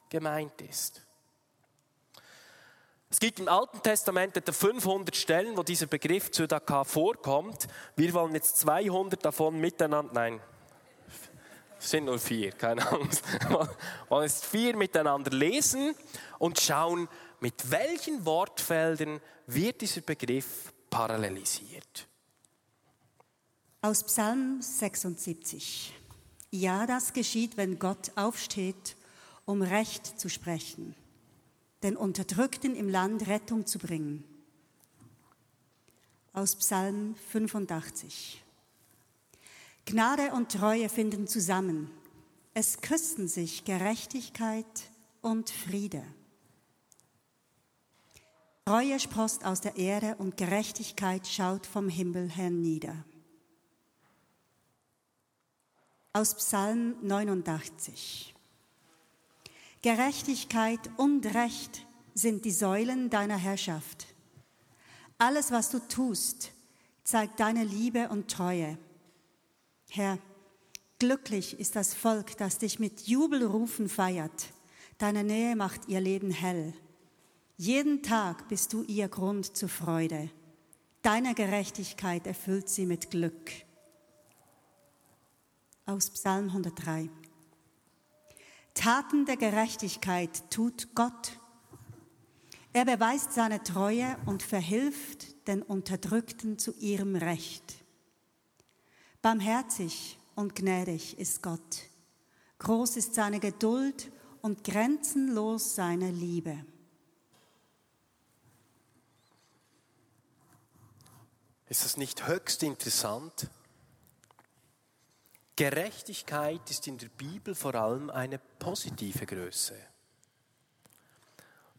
gemeint 0.09 0.61
ist. 0.61 1.01
Es 3.09 3.19
gibt 3.19 3.39
im 3.39 3.47
Alten 3.47 3.81
Testament 3.81 4.35
etwa 4.35 4.51
500 4.51 5.15
Stellen, 5.15 5.55
wo 5.55 5.63
dieser 5.63 5.85
Begriff 5.85 6.29
Zedakah 6.31 6.83
vorkommt. 6.83 7.67
Wir 7.95 8.13
wollen 8.13 8.33
jetzt 8.33 8.57
200 8.57 9.23
davon 9.23 9.59
miteinander, 9.61 10.13
nein, 10.13 10.41
es 11.79 11.91
sind 11.91 12.05
nur 12.05 12.19
vier, 12.19 12.51
keine 12.51 12.85
Angst. 12.91 13.23
Wir 13.47 13.69
wollen 14.09 14.23
jetzt 14.23 14.45
vier 14.45 14.75
miteinander 14.75 15.31
lesen 15.31 15.95
und 16.39 16.59
schauen, 16.59 17.07
mit 17.39 17.71
welchen 17.71 18.25
Wortfeldern 18.25 19.21
wird 19.45 19.81
dieser 19.81 20.01
Begriff 20.01 20.73
parallelisiert. 20.89 22.07
Aus 23.81 24.03
Psalm 24.03 24.61
76. 24.61 25.93
Ja, 26.49 26.85
das 26.87 27.13
geschieht, 27.13 27.55
wenn 27.57 27.77
Gott 27.77 28.11
aufsteht, 28.15 28.96
um 29.47 29.63
Recht 29.63 30.19
zu 30.19 30.29
sprechen, 30.29 30.93
den 31.81 31.97
Unterdrückten 31.97 32.75
im 32.75 32.87
Land 32.87 33.27
Rettung 33.27 33.65
zu 33.65 33.79
bringen. 33.79 34.23
Aus 36.33 36.55
Psalm 36.57 37.15
85. 37.31 38.43
Gnade 39.85 40.33
und 40.33 40.51
Treue 40.51 40.87
finden 40.89 41.25
zusammen. 41.25 41.89
Es 42.53 42.81
küssen 42.81 43.27
sich 43.27 43.65
Gerechtigkeit 43.65 44.65
und 45.23 45.49
Friede. 45.49 46.03
Treue 48.65 48.99
sprost 48.99 49.43
aus 49.45 49.61
der 49.61 49.77
Erde 49.77 50.15
und 50.17 50.37
Gerechtigkeit 50.37 51.25
schaut 51.25 51.65
vom 51.65 51.89
Himmel 51.89 52.29
hernieder 52.29 53.03
aus 56.17 56.33
Psalm 56.33 56.95
89. 57.03 58.33
Gerechtigkeit 59.87 60.81
und 60.97 61.25
Recht 61.33 61.85
sind 62.13 62.43
die 62.43 62.51
Säulen 62.51 63.09
deiner 63.09 63.37
Herrschaft. 63.37 64.07
Alles, 65.17 65.49
was 65.51 65.69
du 65.69 65.79
tust, 65.79 66.51
zeigt 67.05 67.39
deine 67.39 67.63
Liebe 67.63 68.09
und 68.09 68.29
Treue. 68.29 68.77
Herr, 69.89 70.19
glücklich 70.99 71.57
ist 71.57 71.77
das 71.77 71.93
Volk, 71.93 72.35
das 72.35 72.57
dich 72.57 72.79
mit 72.79 73.07
Jubelrufen 73.07 73.87
feiert. 73.87 74.47
Deine 74.97 75.23
Nähe 75.23 75.55
macht 75.55 75.87
ihr 75.87 76.01
Leben 76.01 76.31
hell. 76.31 76.73
Jeden 77.55 78.03
Tag 78.03 78.49
bist 78.49 78.73
du 78.73 78.83
ihr 78.83 79.07
Grund 79.07 79.55
zur 79.55 79.69
Freude. 79.69 80.29
Deine 81.01 81.33
Gerechtigkeit 81.33 82.27
erfüllt 82.27 82.67
sie 82.67 82.85
mit 82.85 83.09
Glück 83.09 83.51
aus 85.85 86.09
Psalm 86.09 86.49
103. 86.49 87.09
Taten 88.77 89.25
der 89.25 89.37
Gerechtigkeit 89.37 90.51
tut 90.51 90.93
Gott. 90.93 91.39
Er 92.73 92.85
beweist 92.85 93.33
seine 93.33 93.63
Treue 93.63 94.15
und 94.27 94.43
verhilft 94.43 95.47
den 95.47 95.63
Unterdrückten 95.63 96.59
zu 96.59 96.73
ihrem 96.75 97.15
Recht. 97.15 97.83
Barmherzig 99.23 100.19
und 100.35 100.53
gnädig 100.53 101.17
ist 101.17 101.41
Gott. 101.41 101.89
Groß 102.59 102.97
ist 102.97 103.15
seine 103.15 103.39
Geduld 103.39 104.11
und 104.41 104.63
grenzenlos 104.63 105.73
seine 105.73 106.11
Liebe. 106.11 106.63
Ist 111.67 111.83
das 111.83 111.97
nicht 111.97 112.27
höchst 112.27 112.61
interessant? 112.61 113.49
Gerechtigkeit 115.57 116.69
ist 116.69 116.85
in 116.85 116.99
der 116.99 117.07
Bibel 117.07 117.55
vor 117.55 117.73
allem 117.73 118.11
eine 118.11 118.37
positive 118.37 119.25
Größe. 119.25 119.73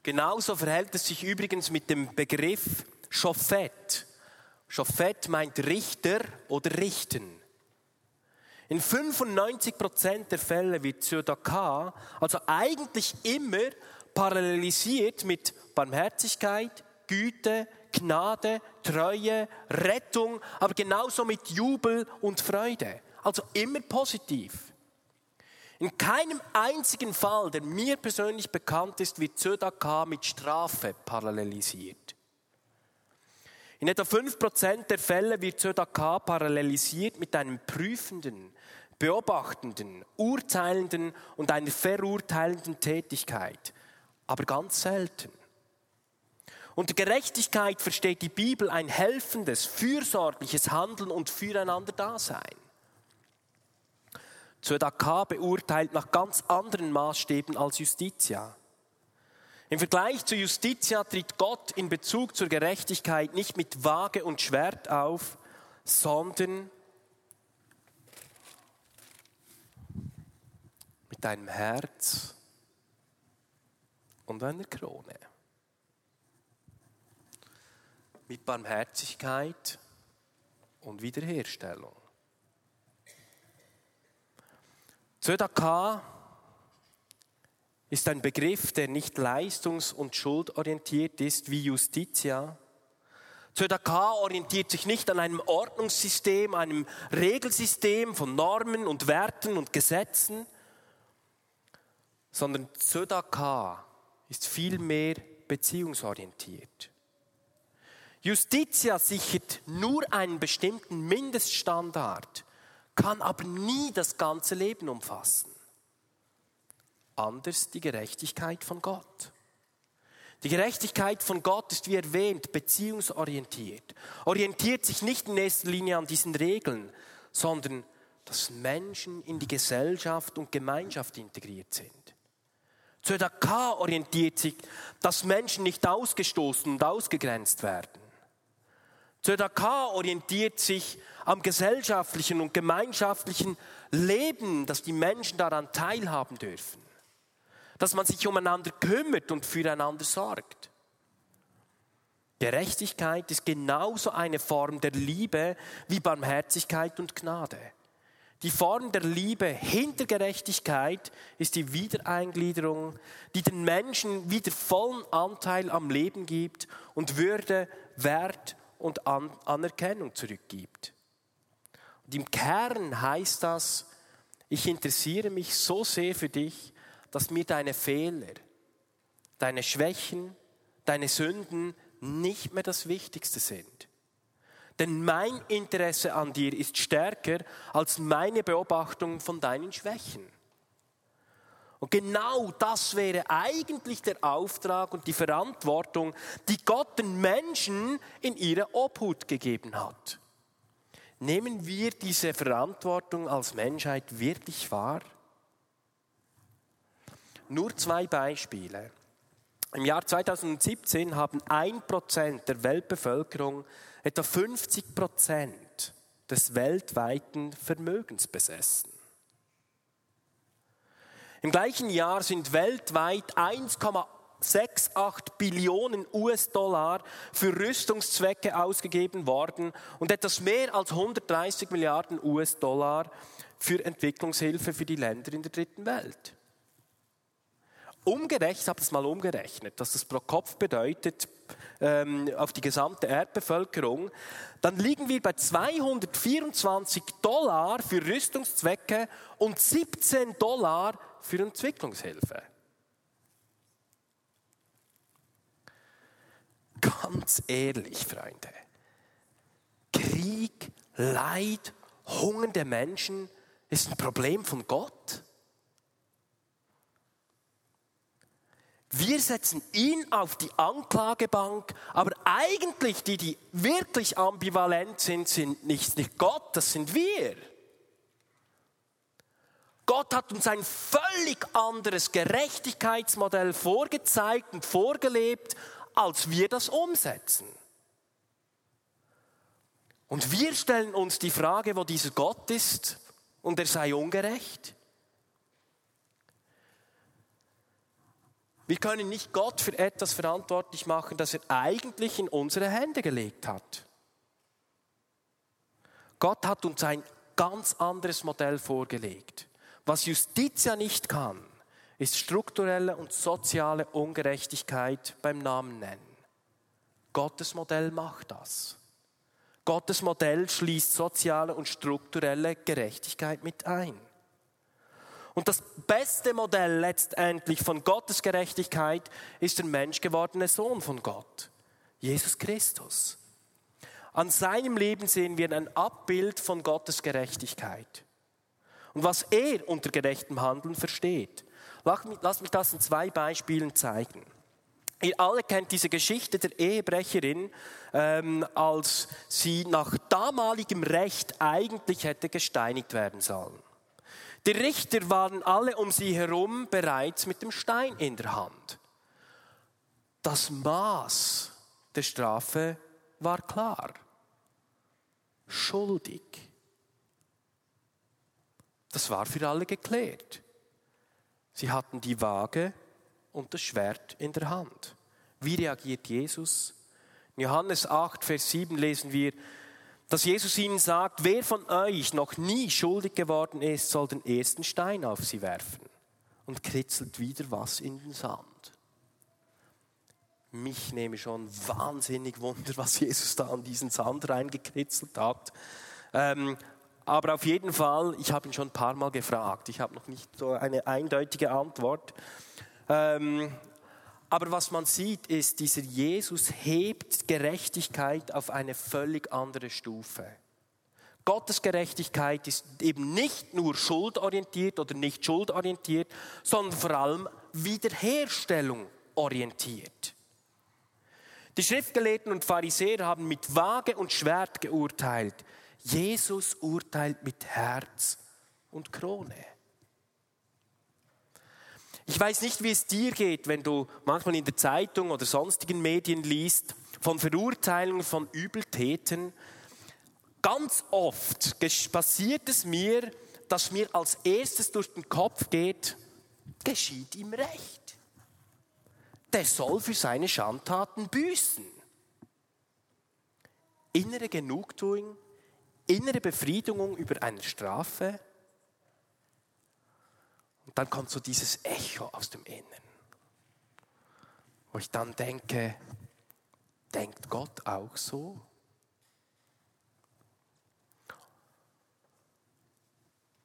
Genauso 0.03 0.57
verhält 0.57 0.93
es 0.97 1.07
sich 1.07 1.23
übrigens 1.23 1.71
mit 1.71 1.89
dem 1.89 2.13
Begriff 2.15 2.85
Schofett. 3.09 4.05
Schofett 4.67 5.29
meint 5.29 5.61
Richter 5.61 6.21
oder 6.49 6.77
Richten. 6.77 7.41
In 8.69 8.83
95% 8.83 10.25
der 10.25 10.39
Fälle 10.41 10.83
wird 10.83 11.05
Zödaka 11.05 11.95
also 12.21 12.41
eigentlich 12.47 13.15
immer 13.23 13.71
parallelisiert 14.13 15.25
mit 15.25 15.55
Barmherzigkeit, 15.77 16.85
Güte, 17.07 17.69
Gnade, 17.93 18.61
Treue, 18.83 19.47
Rettung, 19.71 20.41
aber 20.59 20.75
genauso 20.75 21.25
mit 21.25 21.49
Jubel 21.51 22.09
und 22.21 22.41
Freude. 22.41 23.03
Also 23.23 23.43
immer 23.53 23.81
positiv. 23.81 24.73
In 25.81 25.97
keinem 25.97 26.41
einzigen 26.53 27.15
Fall, 27.15 27.51
der 27.51 27.63
mir 27.63 27.97
persönlich 27.97 28.51
bekannt 28.51 29.01
ist, 29.01 29.21
wird 29.21 29.39
Zödaka 29.39 30.05
mit 30.07 30.25
Strafe 30.25 30.95
parallelisiert. 31.05 32.17
In 33.79 33.87
etwa 33.87 34.03
5% 34.03 34.87
der 34.89 34.99
Fälle 34.99 35.41
wird 35.41 35.61
Zödaka 35.61 36.19
parallelisiert 36.19 37.21
mit 37.21 37.37
einem 37.37 37.61
prüfenden, 37.65 38.53
beobachtenden, 38.99 40.05
urteilenden 40.17 41.13
und 41.37 41.53
einer 41.53 41.71
verurteilenden 41.71 42.81
Tätigkeit. 42.81 43.73
Aber 44.27 44.43
ganz 44.45 44.83
selten. 44.83 45.31
Unter 46.75 46.95
Gerechtigkeit 46.95 47.81
versteht 47.81 48.23
die 48.23 48.29
Bibel 48.29 48.69
ein 48.69 48.89
helfendes, 48.89 49.65
fürsorgliches 49.65 50.71
Handeln 50.71 51.13
und 51.13 51.31
Füreinander-Dasein. 51.31 52.57
Zödaka 54.61 55.25
beurteilt 55.25 55.93
nach 55.93 56.11
ganz 56.11 56.43
anderen 56.49 56.91
Maßstäben 56.91 57.57
als 57.57 57.79
Justitia. 57.79 58.57
Im 59.71 59.79
Vergleich 59.79 60.25
zu 60.25 60.35
Justitia 60.35 61.05
tritt 61.05 61.37
Gott 61.37 61.73
in 61.73 61.89
Bezug 61.89 62.35
zur 62.35 62.49
Gerechtigkeit 62.49 63.35
nicht 63.35 63.57
mit 63.57 63.85
Waage 63.85 64.25
und 64.25 64.41
Schwert 64.41 64.89
auf, 64.89 65.37
sondern 65.85 66.71
mit 71.11 71.27
einem 71.27 71.49
Herz 71.49 72.35
und 74.25 74.43
einer 74.43 74.65
Krone. 74.65 75.19
Mit 78.27 78.45
Barmherzigkeit 78.45 79.79
und 80.81 81.03
Wiederherstellung. 81.03 82.08
Zödaka 85.29 86.03
ist 87.91 88.09
ein 88.09 88.23
Begriff, 88.23 88.73
der 88.73 88.89
nicht 88.89 89.19
leistungs- 89.19 89.93
und 89.93 90.17
schuldorientiert 90.17 91.21
ist 91.21 91.51
wie 91.51 91.65
Justitia. 91.65 92.57
Zödaka 93.53 94.13
orientiert 94.13 94.71
sich 94.71 94.87
nicht 94.87 95.11
an 95.11 95.19
einem 95.19 95.43
Ordnungssystem, 95.45 96.55
einem 96.55 96.87
Regelsystem 97.13 98.15
von 98.15 98.37
Normen 98.37 98.87
und 98.87 99.07
Werten 99.07 99.59
und 99.59 99.71
Gesetzen, 99.75 100.47
sondern 102.33 102.67
Zödaka 102.79 103.85
ist 104.31 104.47
vielmehr 104.47 105.17
beziehungsorientiert. 105.47 106.89
Justitia 108.23 108.99
sichert 108.99 109.61
nur 109.67 110.11
einen 110.11 110.41
bestimmten 110.41 111.07
Mindeststandard 111.07 112.47
kann 112.99 113.23
aber 113.23 113.45
nie 113.45 113.93
das 113.93 114.17
ganze 114.17 114.57
Leben 114.57 114.89
umfassen. 114.89 115.51
Anders 117.15 117.71
die 117.71 117.81
Gerechtigkeit 117.81 118.65
von 118.65 118.83
Gott. 118.83 119.33
Die 120.43 120.49
Gerechtigkeit 120.49 121.23
von 121.23 121.43
Gott 121.43 121.71
ist, 121.73 121.87
wie 121.87 121.95
erwähnt, 121.95 122.51
beziehungsorientiert. 122.51 123.95
Orientiert 124.25 124.85
sich 124.85 125.03
nicht 125.03 125.29
in 125.29 125.37
erster 125.37 125.71
Linie 125.71 125.97
an 125.97 126.07
diesen 126.07 126.35
Regeln, 126.35 126.93
sondern 127.31 127.85
dass 128.25 128.51
Menschen 128.51 129.23
in 129.23 129.39
die 129.39 129.49
Gesellschaft 129.49 130.37
und 130.37 130.51
Gemeinschaft 130.51 131.19
integriert 131.19 131.73
sind. 131.73 131.93
Zödaka 133.03 133.75
orientiert 133.75 134.41
sich, 134.41 134.57
dass 135.01 135.23
Menschen 135.23 135.63
nicht 135.63 135.87
ausgestoßen 135.87 136.73
und 136.73 136.83
ausgegrenzt 136.83 137.63
werden. 137.63 138.08
ZDK 139.23 139.91
orientiert 139.93 140.61
sich 140.61 140.99
am 141.25 141.43
gesellschaftlichen 141.43 142.41
und 142.41 142.55
gemeinschaftlichen 142.55 143.57
Leben, 143.91 144.67
dass 144.67 144.83
die 144.83 144.93
Menschen 144.93 145.37
daran 145.37 145.71
teilhaben 145.73 146.39
dürfen. 146.39 146.83
Dass 147.79 147.95
man 147.95 148.07
sich 148.07 148.27
umeinander 148.27 148.71
kümmert 148.71 149.31
und 149.31 149.45
füreinander 149.45 150.05
sorgt. 150.05 150.71
Gerechtigkeit 152.39 153.31
ist 153.31 153.45
genauso 153.45 154.11
eine 154.11 154.39
Form 154.39 154.81
der 154.81 154.93
Liebe 154.93 155.57
wie 155.89 156.01
Barmherzigkeit 156.01 156.99
und 157.01 157.17
Gnade. 157.17 157.59
Die 158.43 158.51
Form 158.51 158.93
der 158.93 159.03
Liebe 159.03 159.47
hinter 159.47 160.07
Gerechtigkeit 160.07 161.11
ist 161.39 161.57
die 161.57 161.73
Wiedereingliederung, 161.73 162.97
die 163.35 163.43
den 163.43 163.65
Menschen 163.65 164.31
wieder 164.31 164.53
vollen 164.53 165.03
Anteil 165.11 165.71
am 165.71 165.91
Leben 165.91 166.25
gibt 166.25 166.69
und 166.95 167.17
Würde, 167.17 167.69
Wert 167.97 168.57
und 168.79 169.07
An 169.07 169.31
Anerkennung 169.45 170.15
zurückgibt. 170.15 170.95
Und 172.07 172.15
im 172.15 172.31
Kern 172.31 173.01
heißt 173.03 173.43
das, 173.43 173.87
ich 174.49 174.67
interessiere 174.67 175.31
mich 175.31 175.55
so 175.55 175.85
sehr 175.85 176.15
für 176.15 176.29
dich, 176.29 176.73
dass 177.11 177.31
mir 177.31 177.45
deine 177.45 177.75
Fehler, 177.75 178.35
deine 179.39 179.63
Schwächen, 179.63 180.35
deine 180.85 181.09
Sünden 181.09 181.75
nicht 182.01 182.55
mehr 182.55 182.63
das 182.63 182.89
Wichtigste 182.89 183.41
sind. 183.41 183.89
Denn 184.79 185.05
mein 185.05 185.41
Interesse 185.49 186.15
an 186.15 186.33
dir 186.33 186.55
ist 186.55 186.79
stärker 186.79 187.39
als 187.73 187.99
meine 187.99 188.43
Beobachtung 188.43 189.21
von 189.21 189.41
deinen 189.41 189.73
Schwächen. 189.73 190.25
Und 191.81 191.91
genau 191.91 192.51
das 192.59 192.97
wäre 192.97 193.29
eigentlich 193.31 194.03
der 194.03 194.17
Auftrag 194.21 194.93
und 194.93 195.07
die 195.07 195.13
Verantwortung, 195.13 196.13
die 196.49 196.63
Gott 196.65 196.99
den 196.99 197.21
Menschen 197.21 198.01
in 198.21 198.37
ihre 198.37 198.75
Obhut 198.75 199.29
gegeben 199.29 199.75
hat. 199.75 200.19
Nehmen 201.21 201.67
wir 201.67 201.91
diese 201.91 202.35
Verantwortung 202.35 203.29
als 203.29 203.55
Menschheit 203.55 204.19
wirklich 204.19 204.71
wahr? 204.71 205.01
Nur 207.49 207.75
zwei 207.77 208.07
Beispiele. 208.07 208.91
Im 209.75 209.85
Jahr 209.85 210.05
2017 210.07 211.15
haben 211.15 211.41
ein 211.49 211.83
Prozent 211.87 212.49
der 212.49 212.63
Weltbevölkerung 212.63 213.65
etwa 214.03 214.23
50 214.23 214.95
Prozent 214.95 215.95
des 216.31 216.55
weltweiten 216.55 217.53
Vermögens 217.53 218.27
besessen. 218.27 218.91
Im 221.41 221.53
gleichen 221.53 221.89
Jahr 221.89 222.25
sind 222.25 222.53
weltweit 222.53 223.37
1,68 223.37 225.37
Billionen 225.39 226.05
US-Dollar 226.13 227.01
für 227.33 227.55
Rüstungszwecke 227.55 228.57
ausgegeben 228.57 229.29
worden 229.29 229.73
und 230.01 230.11
etwas 230.11 230.41
mehr 230.41 230.75
als 230.75 230.91
130 230.91 231.71
Milliarden 231.71 232.19
US-Dollar 232.23 233.09
für 233.57 233.85
Entwicklungshilfe 233.85 234.73
für 234.73 234.85
die 234.85 234.97
Länder 234.97 235.33
in 235.33 235.43
der 235.43 235.53
dritten 235.53 235.87
Welt. 235.87 236.35
Umgerechnet, 238.03 238.63
ich 238.63 238.69
habe 238.69 238.81
das 238.81 238.91
mal 238.91 239.05
umgerechnet, 239.05 239.79
dass 239.79 239.93
das 239.93 240.05
pro 240.05 240.19
Kopf 240.19 240.57
bedeutet, 240.57 241.29
ähm, 241.81 242.29
auf 242.37 242.53
die 242.53 242.61
gesamte 242.61 243.07
Erdbevölkerung, 243.07 244.11
dann 244.61 244.77
liegen 244.77 245.09
wir 245.09 245.23
bei 245.23 245.35
224 245.35 247.03
Dollar 247.23 247.81
für 247.81 248.05
Rüstungszwecke 248.05 249.09
und 249.37 249.59
17 249.59 250.37
Dollar 250.39 250.99
für 251.21 251.39
Entwicklungshilfe. 251.41 252.43
Ganz 256.81 257.43
ehrlich, 257.47 258.07
Freunde, 258.07 258.53
Krieg, 259.93 260.71
Leid, 260.97 261.73
hungernde 262.07 262.65
Menschen 262.65 263.29
ist 263.69 263.89
ein 263.89 263.97
Problem 263.97 264.45
von 264.45 264.67
Gott. 264.67 265.23
Wir 268.91 269.21
setzen 269.21 269.63
ihn 269.73 270.11
auf 270.13 270.37
die 270.37 270.51
Anklagebank, 270.57 271.75
aber 271.93 272.13
eigentlich 272.25 273.03
die, 273.03 273.19
die 273.19 273.39
wirklich 273.53 274.17
ambivalent 274.17 274.99
sind, 274.99 275.29
sind 275.29 275.65
nicht, 275.65 275.99
nicht 275.99 276.17
Gott, 276.17 276.57
das 276.57 276.73
sind 276.73 276.95
wir. 276.95 277.37
Gott 279.89 280.15
hat 280.15 280.31
uns 280.35 280.47
ein 280.47 280.63
völlig 280.63 281.39
anderes 281.55 282.13
Gerechtigkeitsmodell 282.13 283.55
vorgezeigt 283.55 284.53
und 284.53 284.63
vorgelebt, 284.63 285.57
als 285.95 286.29
wir 286.29 286.51
das 286.51 286.69
umsetzen. 286.69 287.47
Und 290.07 290.31
wir 290.31 290.55
stellen 290.55 290.95
uns 290.95 291.19
die 291.19 291.31
Frage, 291.31 291.75
wo 291.75 291.85
dieser 291.85 292.11
Gott 292.11 292.51
ist 292.51 292.99
und 293.41 293.59
er 293.59 293.65
sei 293.65 293.95
ungerecht. 293.95 294.75
Wir 298.67 298.77
können 298.77 299.09
nicht 299.09 299.33
Gott 299.33 299.63
für 299.63 299.79
etwas 299.79 300.13
verantwortlich 300.13 300.85
machen, 300.85 301.17
das 301.17 301.33
er 301.33 301.41
eigentlich 301.49 302.19
in 302.19 302.29
unsere 302.29 302.69
Hände 302.69 303.01
gelegt 303.01 303.49
hat. 303.49 303.87
Gott 306.19 306.45
hat 306.45 306.67
uns 306.67 306.85
ein 306.85 307.03
ganz 307.37 307.73
anderes 307.79 308.23
Modell 308.23 308.59
vorgelegt. 308.59 309.48
Was 309.89 310.05
Justitia 310.05 310.77
nicht 310.77 311.09
kann, 311.09 311.43
ist 311.97 312.19
strukturelle 312.19 312.95
und 312.95 313.11
soziale 313.11 313.87
Ungerechtigkeit 313.87 315.17
beim 315.23 315.39
Namen 315.39 315.79
nennen. 315.79 316.17
Gottes 317.15 317.55
Modell 317.55 317.91
macht 317.91 318.31
das. 318.31 318.77
Gottes 319.65 320.03
Modell 320.03 320.47
schließt 320.47 320.93
soziale 320.93 321.55
und 321.55 321.69
strukturelle 321.69 322.55
Gerechtigkeit 322.55 323.43
mit 323.43 323.67
ein. 323.67 323.99
Und 325.33 325.49
das 325.49 325.63
beste 325.87 326.35
Modell 326.35 326.81
letztendlich 326.81 327.61
von 327.61 327.83
Gottes 327.83 328.21
Gerechtigkeit 328.21 329.09
ist 329.41 329.57
der 329.57 329.65
menschgewordene 329.65 330.49
Sohn 330.49 330.83
von 330.83 331.03
Gott, 331.03 331.51
Jesus 331.99 332.37
Christus. 332.37 333.17
An 334.13 334.29
seinem 334.29 334.77
Leben 334.77 335.07
sehen 335.07 335.39
wir 335.39 335.51
ein 335.51 335.75
Abbild 335.75 336.41
von 336.41 336.63
Gottes 336.63 337.03
Gerechtigkeit 337.03 338.05
und 338.99 339.05
was 339.05 339.23
er 339.31 339.69
unter 339.69 339.91
gerechtem 339.91 340.41
Handeln 340.41 340.75
versteht. 340.75 341.45
Lass 341.85 342.41
mich 342.41 342.51
das 342.51 342.73
in 342.73 342.81
zwei 342.81 343.11
Beispielen 343.11 343.73
zeigen. 343.73 344.27
Ihr 345.01 345.15
alle 345.21 345.45
kennt 345.45 345.71
diese 345.71 345.89
Geschichte 345.89 346.41
der 346.41 346.59
Ehebrecherin, 346.59 347.49
ähm, 347.93 348.45
als 348.57 349.07
sie 349.29 349.65
nach 349.67 349.97
damaligem 350.09 350.83
Recht 350.83 351.41
eigentlich 351.41 352.03
hätte 352.03 352.29
gesteinigt 352.29 352.93
werden 352.93 353.21
sollen. 353.21 353.57
Die 354.47 354.51
Richter 354.51 355.09
waren 355.09 355.45
alle 355.45 355.77
um 355.77 355.93
sie 355.93 356.13
herum 356.13 356.67
bereits 356.69 357.27
mit 357.27 357.41
dem 357.41 357.53
Stein 357.53 357.95
in 357.99 358.17
der 358.17 358.35
Hand. 358.35 358.81
Das 360.23 360.51
Maß 360.51 361.53
der 361.95 362.03
Strafe 362.03 362.77
war 363.21 363.41
klar. 363.43 363.95
Schuldig. 365.47 366.49
Das 368.93 369.11
war 369.11 369.27
für 369.27 369.47
alle 369.49 369.67
geklärt. 369.67 370.43
Sie 371.53 371.71
hatten 371.71 372.01
die 372.01 372.21
Waage 372.21 372.73
und 373.33 373.53
das 373.53 373.61
Schwert 373.61 374.17
in 374.19 374.33
der 374.33 374.49
Hand. 374.49 374.97
Wie 375.41 375.57
reagiert 375.57 376.09
Jesus? 376.09 376.75
In 377.37 377.43
Johannes 377.43 377.87
8, 377.87 378.25
Vers 378.25 378.51
7 378.51 378.77
lesen 378.77 379.13
wir, 379.13 379.33
dass 380.09 380.25
Jesus 380.25 380.57
ihnen 380.57 380.79
sagt, 380.79 381.23
wer 381.23 381.45
von 381.45 381.69
euch 381.69 382.15
noch 382.15 382.37
nie 382.39 382.71
schuldig 382.71 383.15
geworden 383.15 383.61
ist, 383.61 383.91
soll 383.91 384.09
den 384.09 384.25
ersten 384.25 384.65
Stein 384.65 385.05
auf 385.05 385.25
sie 385.25 385.43
werfen 385.43 385.85
und 386.47 386.63
kritzelt 386.63 387.19
wieder 387.19 387.45
was 387.51 387.81
in 387.81 387.99
den 387.99 388.15
Sand. 388.15 388.73
Mich 390.51 390.95
nehme 390.95 391.19
schon 391.19 391.51
wahnsinnig 391.67 392.41
Wunder, 392.41 392.73
was 392.77 393.01
Jesus 393.01 393.37
da 393.37 393.49
an 393.49 393.65
diesen 393.65 393.91
Sand 393.91 394.31
reingekritzelt 394.31 395.19
hat. 395.19 395.53
Ähm, 396.15 396.57
aber 397.09 397.35
auf 397.35 397.47
jeden 397.47 397.73
Fall, 397.73 398.15
ich 398.19 398.33
habe 398.33 398.49
ihn 398.49 398.53
schon 398.53 398.69
ein 398.69 398.73
paar 398.73 398.95
Mal 398.95 399.11
gefragt. 399.11 399.71
Ich 399.71 399.81
habe 399.81 399.95
noch 399.95 400.07
nicht 400.09 400.29
so 400.37 400.53
eine 400.53 400.87
eindeutige 400.87 401.51
Antwort. 401.51 402.13
Ähm, 402.89 403.51
aber 404.29 404.51
was 404.51 404.71
man 404.71 404.85
sieht, 404.85 405.27
ist, 405.29 405.59
dieser 405.61 405.81
Jesus 405.81 406.53
hebt 406.63 407.27
Gerechtigkeit 407.27 408.35
auf 408.35 408.51
eine 408.51 408.75
völlig 408.75 409.33
andere 409.33 409.71
Stufe. 409.71 410.27
Gottes 411.25 411.63
Gerechtigkeit 411.63 412.47
ist 412.47 412.65
eben 412.83 413.15
nicht 413.15 413.55
nur 413.55 413.75
schuldorientiert 413.75 414.79
oder 414.79 414.95
nicht 414.95 415.25
schuldorientiert, 415.25 416.09
sondern 416.43 416.79
vor 416.79 416.91
allem 416.91 417.29
Wiederherstellung 417.55 418.87
orientiert. 419.15 420.15
Die 421.57 421.63
Schriftgelehrten 421.63 422.33
und 422.33 422.45
Pharisäer 422.45 423.05
haben 423.05 423.27
mit 423.27 423.55
Waage 423.55 423.97
und 423.97 424.13
Schwert 424.13 424.61
geurteilt. 424.61 425.35
Jesus 425.83 426.55
urteilt 426.55 427.23
mit 427.23 427.45
Herz 427.45 428.19
und 428.71 428.93
Krone. 428.93 429.47
Ich 432.07 432.19
weiß 432.19 432.41
nicht, 432.41 432.63
wie 432.63 432.71
es 432.71 432.87
dir 432.87 433.13
geht, 433.13 433.49
wenn 433.49 433.63
du 433.63 433.87
manchmal 434.07 434.37
in 434.37 434.45
der 434.45 434.57
Zeitung 434.57 435.11
oder 435.11 435.27
sonstigen 435.27 435.83
Medien 435.83 436.23
liest 436.23 436.75
von 437.01 437.19
Verurteilungen 437.19 438.03
von 438.03 438.29
Übeltäten. 438.33 439.33
Ganz 440.41 440.85
oft 440.91 441.61
passiert 441.93 442.49
es 442.49 442.65
mir, 442.65 443.11
dass 443.49 443.73
mir 443.73 443.95
als 443.95 444.15
erstes 444.25 444.73
durch 444.73 444.93
den 444.95 445.09
Kopf 445.09 445.51
geht, 445.51 445.97
geschieht 446.65 447.15
ihm 447.15 447.35
recht. 447.35 447.97
Der 449.33 449.45
soll 449.45 449.79
für 449.81 449.95
seine 449.95 450.29
Schandtaten 450.29 451.09
büßen. 451.09 451.67
Innere 453.93 454.29
Genugtuung, 454.31 455.17
innere 455.89 456.21
Befriedigung 456.21 456.97
über 456.97 457.23
eine 457.23 457.43
Strafe. 457.43 458.21
Und 460.67 460.77
dann 460.79 460.89
kommt 460.89 461.11
so 461.11 461.19
dieses 461.19 461.65
Echo 461.65 462.07
aus 462.13 462.31
dem 462.31 462.45
Inneren, 462.45 462.65
wo 464.73 464.79
ich 464.79 464.91
dann 464.91 465.17
denke, 465.17 465.75
denkt 466.95 467.29
Gott 467.29 467.67
auch 467.67 467.97
so? 467.97 468.41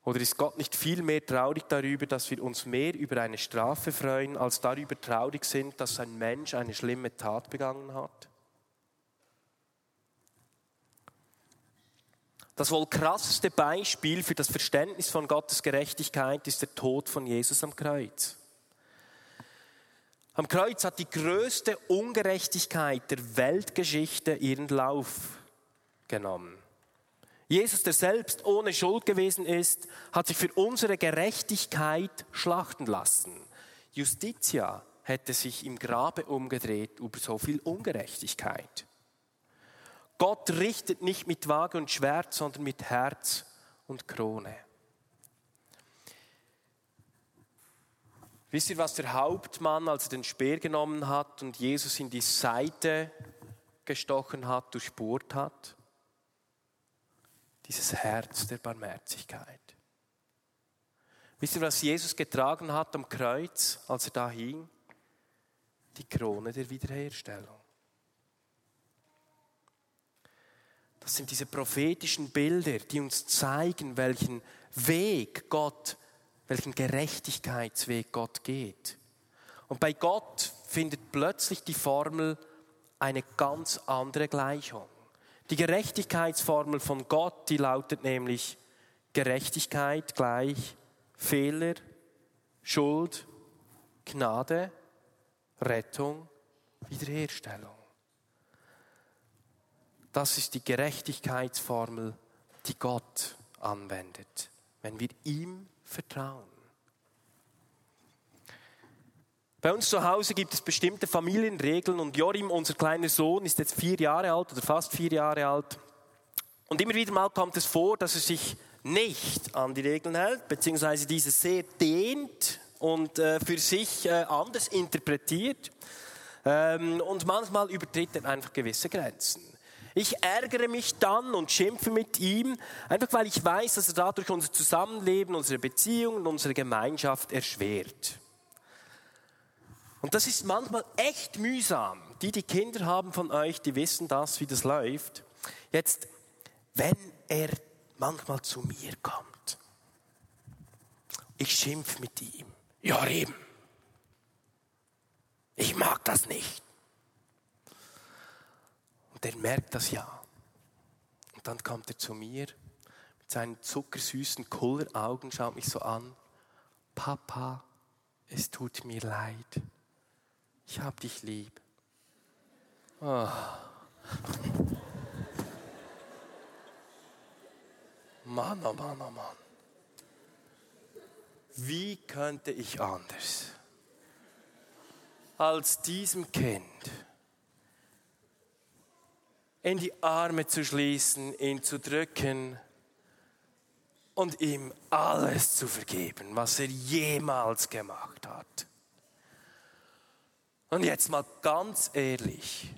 Oder 0.06 0.20
ist 0.20 0.36
Gott 0.36 0.58
nicht 0.58 0.76
viel 0.76 1.02
mehr 1.02 1.26
traurig 1.26 1.64
darüber, 1.70 2.06
dass 2.06 2.30
wir 2.30 2.44
uns 2.44 2.66
mehr 2.66 2.94
über 2.94 3.22
eine 3.22 3.38
Strafe 3.38 3.94
freuen, 3.94 4.36
als 4.36 4.60
darüber 4.60 5.00
traurig 5.00 5.46
sind, 5.46 5.80
dass 5.80 6.00
ein 6.00 6.18
Mensch 6.18 6.54
eine 6.54 6.74
schlimme 6.74 7.16
Tat 7.16 7.50
begangen 7.50 7.94
hat? 7.94 8.30
Das 12.56 12.70
wohl 12.70 12.86
krasseste 12.86 13.50
Beispiel 13.50 14.22
für 14.22 14.36
das 14.36 14.50
Verständnis 14.50 15.10
von 15.10 15.28
Gottes 15.28 15.64
Gerechtigkeit 15.64 16.48
ist 16.48 16.62
der 16.62 16.76
Tod 16.76 17.10
von 17.10 17.26
Jesus 17.26 17.64
am 17.64 17.76
Kreuz. 17.76 18.38
Am 20.36 20.48
Kreuz 20.48 20.84
hat 20.84 21.00
die 21.00 21.10
größte 21.10 21.78
Ungerechtigkeit 21.88 23.10
der 23.10 23.38
Weltgeschichte 23.38 24.36
ihren 24.36 24.68
Lauf 24.68 25.40
genommen. 26.08 26.58
Jesus, 27.48 27.84
der 27.84 27.94
selbst 27.94 28.46
ohne 28.46 28.74
Schuld 28.74 29.06
gewesen 29.06 29.46
ist, 29.46 29.88
hat 30.12 30.28
sich 30.28 30.38
für 30.38 30.52
unsere 30.54 30.98
Gerechtigkeit 30.98 32.26
schlachten 32.32 32.86
lassen. 32.86 33.40
Justitia 33.92 34.84
hätte 35.04 35.34
sich 35.34 35.66
im 35.66 35.78
Grabe 35.78 36.26
umgedreht 36.26 37.00
über 37.00 37.20
so 37.20 37.38
viel 37.38 37.60
Ungerechtigkeit. 37.60 38.88
Gott 40.18 40.50
richtet 40.52 41.02
nicht 41.02 41.28
mit 41.28 41.48
Waage 41.48 41.78
und 41.78 41.92
Schwert, 41.92 42.34
sondern 42.34 42.64
mit 42.64 42.84
Herz 42.84 43.46
und 43.88 44.08
Krone. 44.08 44.56
Wisst 48.52 48.70
ihr, 48.70 48.78
was 48.78 48.94
der 48.94 49.14
Hauptmann, 49.14 49.88
als 49.88 50.06
er 50.06 50.10
den 50.12 50.24
Speer 50.24 50.60
genommen 50.60 51.08
hat 51.08 51.42
und 51.42 51.58
Jesus 51.58 52.00
in 52.00 52.10
die 52.10 52.22
Seite 52.22 53.12
gestochen 53.86 54.48
hat, 54.48 54.74
durchbohrt 54.74 55.34
hat? 55.34 55.76
dieses 57.66 57.94
Herz 57.94 58.48
der 58.48 58.58
Barmherzigkeit. 58.58 59.76
Wisst 61.40 61.56
ihr, 61.56 61.62
was 61.62 61.82
Jesus 61.82 62.16
getragen 62.16 62.72
hat 62.72 62.96
am 62.96 63.08
Kreuz, 63.08 63.80
als 63.88 64.06
er 64.06 64.12
da 64.12 64.30
hing? 64.30 64.70
Die 65.98 66.08
Krone 66.08 66.52
der 66.52 66.70
Wiederherstellung. 66.70 67.60
Das 71.04 71.16
sind 71.16 71.30
diese 71.30 71.46
prophetischen 71.46 72.30
Bilder, 72.30 72.80
die 72.80 73.02
uns 73.02 73.28
zeigen, 73.28 73.98
welchen 73.98 74.42
Weg 74.74 75.50
Gott, 75.50 75.98
welchen 76.48 76.74
Gerechtigkeitsweg 76.74 78.12
Gott 78.14 78.44
geht. 78.44 78.98
Und 79.68 79.82
bei 79.82 79.92
Gott 79.92 80.54
findet 80.68 81.12
plötzlich 81.12 81.64
die 81.64 81.74
Formel 81.74 82.38
eine 83.00 83.22
ganz 83.36 83.80
andere 83.86 84.30
Gleichung. 84.30 84.88
Die 85.50 85.58
Gerechtigkeitsformel 85.58 86.80
von 86.80 87.06
Gott, 87.10 87.50
die 87.50 87.58
lautet 87.58 88.04
nämlich 88.04 88.58
Gerechtigkeit 89.12 90.16
gleich 90.16 90.78
Fehler, 91.18 91.76
Schuld, 92.62 93.28
Gnade, 94.06 94.72
Rettung, 95.62 96.30
Wiederherstellung. 96.88 97.73
Das 100.14 100.38
ist 100.38 100.54
die 100.54 100.64
Gerechtigkeitsformel, 100.64 102.14
die 102.68 102.78
Gott 102.78 103.36
anwendet, 103.60 104.52
wenn 104.84 105.00
wir 105.00 105.10
ihm 105.24 105.68
vertrauen. 105.84 106.44
Bei 109.60 109.74
uns 109.74 109.90
zu 109.90 110.04
Hause 110.04 110.36
gibt 110.36 110.54
es 110.54 110.62
bestimmte 110.62 111.08
Familienregeln 111.08 112.00
und 112.00 112.16
Jorim, 112.16 112.52
unser 112.52 112.76
kleiner 112.76 113.10
Sohn, 113.10 113.46
ist 113.46 113.58
jetzt 113.58 113.74
vier 113.74 113.96
Jahre 113.98 114.32
alt 114.34 114.52
oder 114.52 114.62
fast 114.62 114.92
vier 114.92 115.12
Jahre 115.12 115.48
alt. 115.48 115.80
Und 116.68 116.80
immer 116.82 116.94
wieder 116.94 117.12
mal 117.12 117.30
kommt 117.30 117.58
es 117.58 117.66
vor, 117.66 117.98
dass 117.98 118.14
er 118.14 118.22
sich 118.22 118.56
nicht 118.84 119.56
an 119.56 119.74
die 119.74 119.82
Regeln 119.82 120.16
hält, 120.16 120.48
beziehungsweise 120.48 121.08
diese 121.08 121.32
sehr 121.32 121.64
dehnt 121.64 122.60
und 122.80 123.18
äh, 123.18 123.40
für 123.40 123.58
sich 123.58 124.06
äh, 124.06 124.26
anders 124.28 124.68
interpretiert. 124.68 125.72
Ähm, 126.46 127.02
und 127.02 127.26
manchmal 127.26 127.72
übertritt 127.72 128.16
er 128.16 128.26
einfach 128.26 128.52
gewisse 128.52 128.90
Grenzen. 128.90 129.53
Ich 129.96 130.24
ärgere 130.24 130.68
mich 130.68 130.96
dann 130.96 131.36
und 131.36 131.52
schimpfe 131.52 131.92
mit 131.92 132.20
ihm, 132.20 132.58
einfach 132.90 133.14
weil 133.14 133.28
ich 133.28 133.44
weiß, 133.44 133.76
dass 133.76 133.90
er 133.90 133.94
dadurch 133.94 134.30
unser 134.30 134.52
Zusammenleben, 134.52 135.36
unsere 135.36 135.60
Beziehungen 135.60 136.18
und 136.18 136.28
unsere 136.28 136.54
Gemeinschaft 136.54 137.32
erschwert. 137.32 138.20
Und 140.02 140.14
das 140.14 140.28
ist 140.28 140.46
manchmal 140.46 140.84
echt 140.98 141.38
mühsam. 141.38 142.02
Die, 142.22 142.32
die 142.32 142.44
Kinder 142.44 142.86
haben 142.86 143.14
von 143.14 143.32
euch, 143.32 143.62
die 143.62 143.76
wissen 143.76 144.08
das, 144.08 144.40
wie 144.40 144.46
das 144.46 144.64
läuft. 144.64 145.24
Jetzt, 145.72 146.08
wenn 146.74 146.98
er 147.28 147.50
manchmal 147.98 148.42
zu 148.42 148.62
mir 148.62 148.94
kommt, 149.02 149.58
ich 151.38 151.52
schimpf 151.56 152.00
mit 152.00 152.22
ihm. 152.22 152.48
Jorim, 152.82 153.34
ich 155.56 155.76
mag 155.76 156.04
das 156.04 156.28
nicht. 156.28 156.64
Er 159.26 159.36
merkt 159.38 159.74
das 159.74 159.92
ja. 159.92 160.08
Und 161.34 161.48
dann 161.48 161.64
kommt 161.64 161.90
er 161.90 161.98
zu 161.98 162.14
mir 162.14 162.48
mit 163.20 163.32
seinen 163.32 163.62
zuckersüßen 163.62 164.50
Kulleraugen, 164.50 165.32
schaut 165.32 165.56
mich 165.56 165.66
so 165.66 165.80
an. 165.80 166.16
Papa, 166.96 167.64
es 168.30 168.52
tut 168.52 168.86
mir 168.86 169.02
leid 169.02 169.62
ich 170.74 170.80
hab 170.80 171.00
dich 171.00 171.22
lieb. 171.22 171.62
Oh. 173.00 173.28
Mann, 178.26 178.66
oh 178.66 178.74
Mann, 178.74 179.02
oh 179.02 179.12
Mann. 179.12 179.36
Wie 181.56 181.96
könnte 181.96 182.52
ich 182.52 182.82
anders 182.82 183.52
als 185.38 185.82
diesem 185.82 186.32
Kind 186.32 186.64
in 189.64 189.78
die 189.78 189.94
Arme 190.04 190.46
zu 190.46 190.64
schließen, 190.64 191.34
ihn 191.40 191.64
zu 191.64 191.80
drücken 191.80 192.60
und 194.14 194.40
ihm 194.42 194.74
alles 194.90 195.56
zu 195.56 195.68
vergeben, 195.68 196.36
was 196.36 196.60
er 196.60 196.68
jemals 196.68 197.70
gemacht 197.70 198.28
hat? 198.28 198.68
Und 200.70 200.84
jetzt 200.84 201.10
mal 201.10 201.26
ganz 201.42 201.90
ehrlich, 201.94 202.70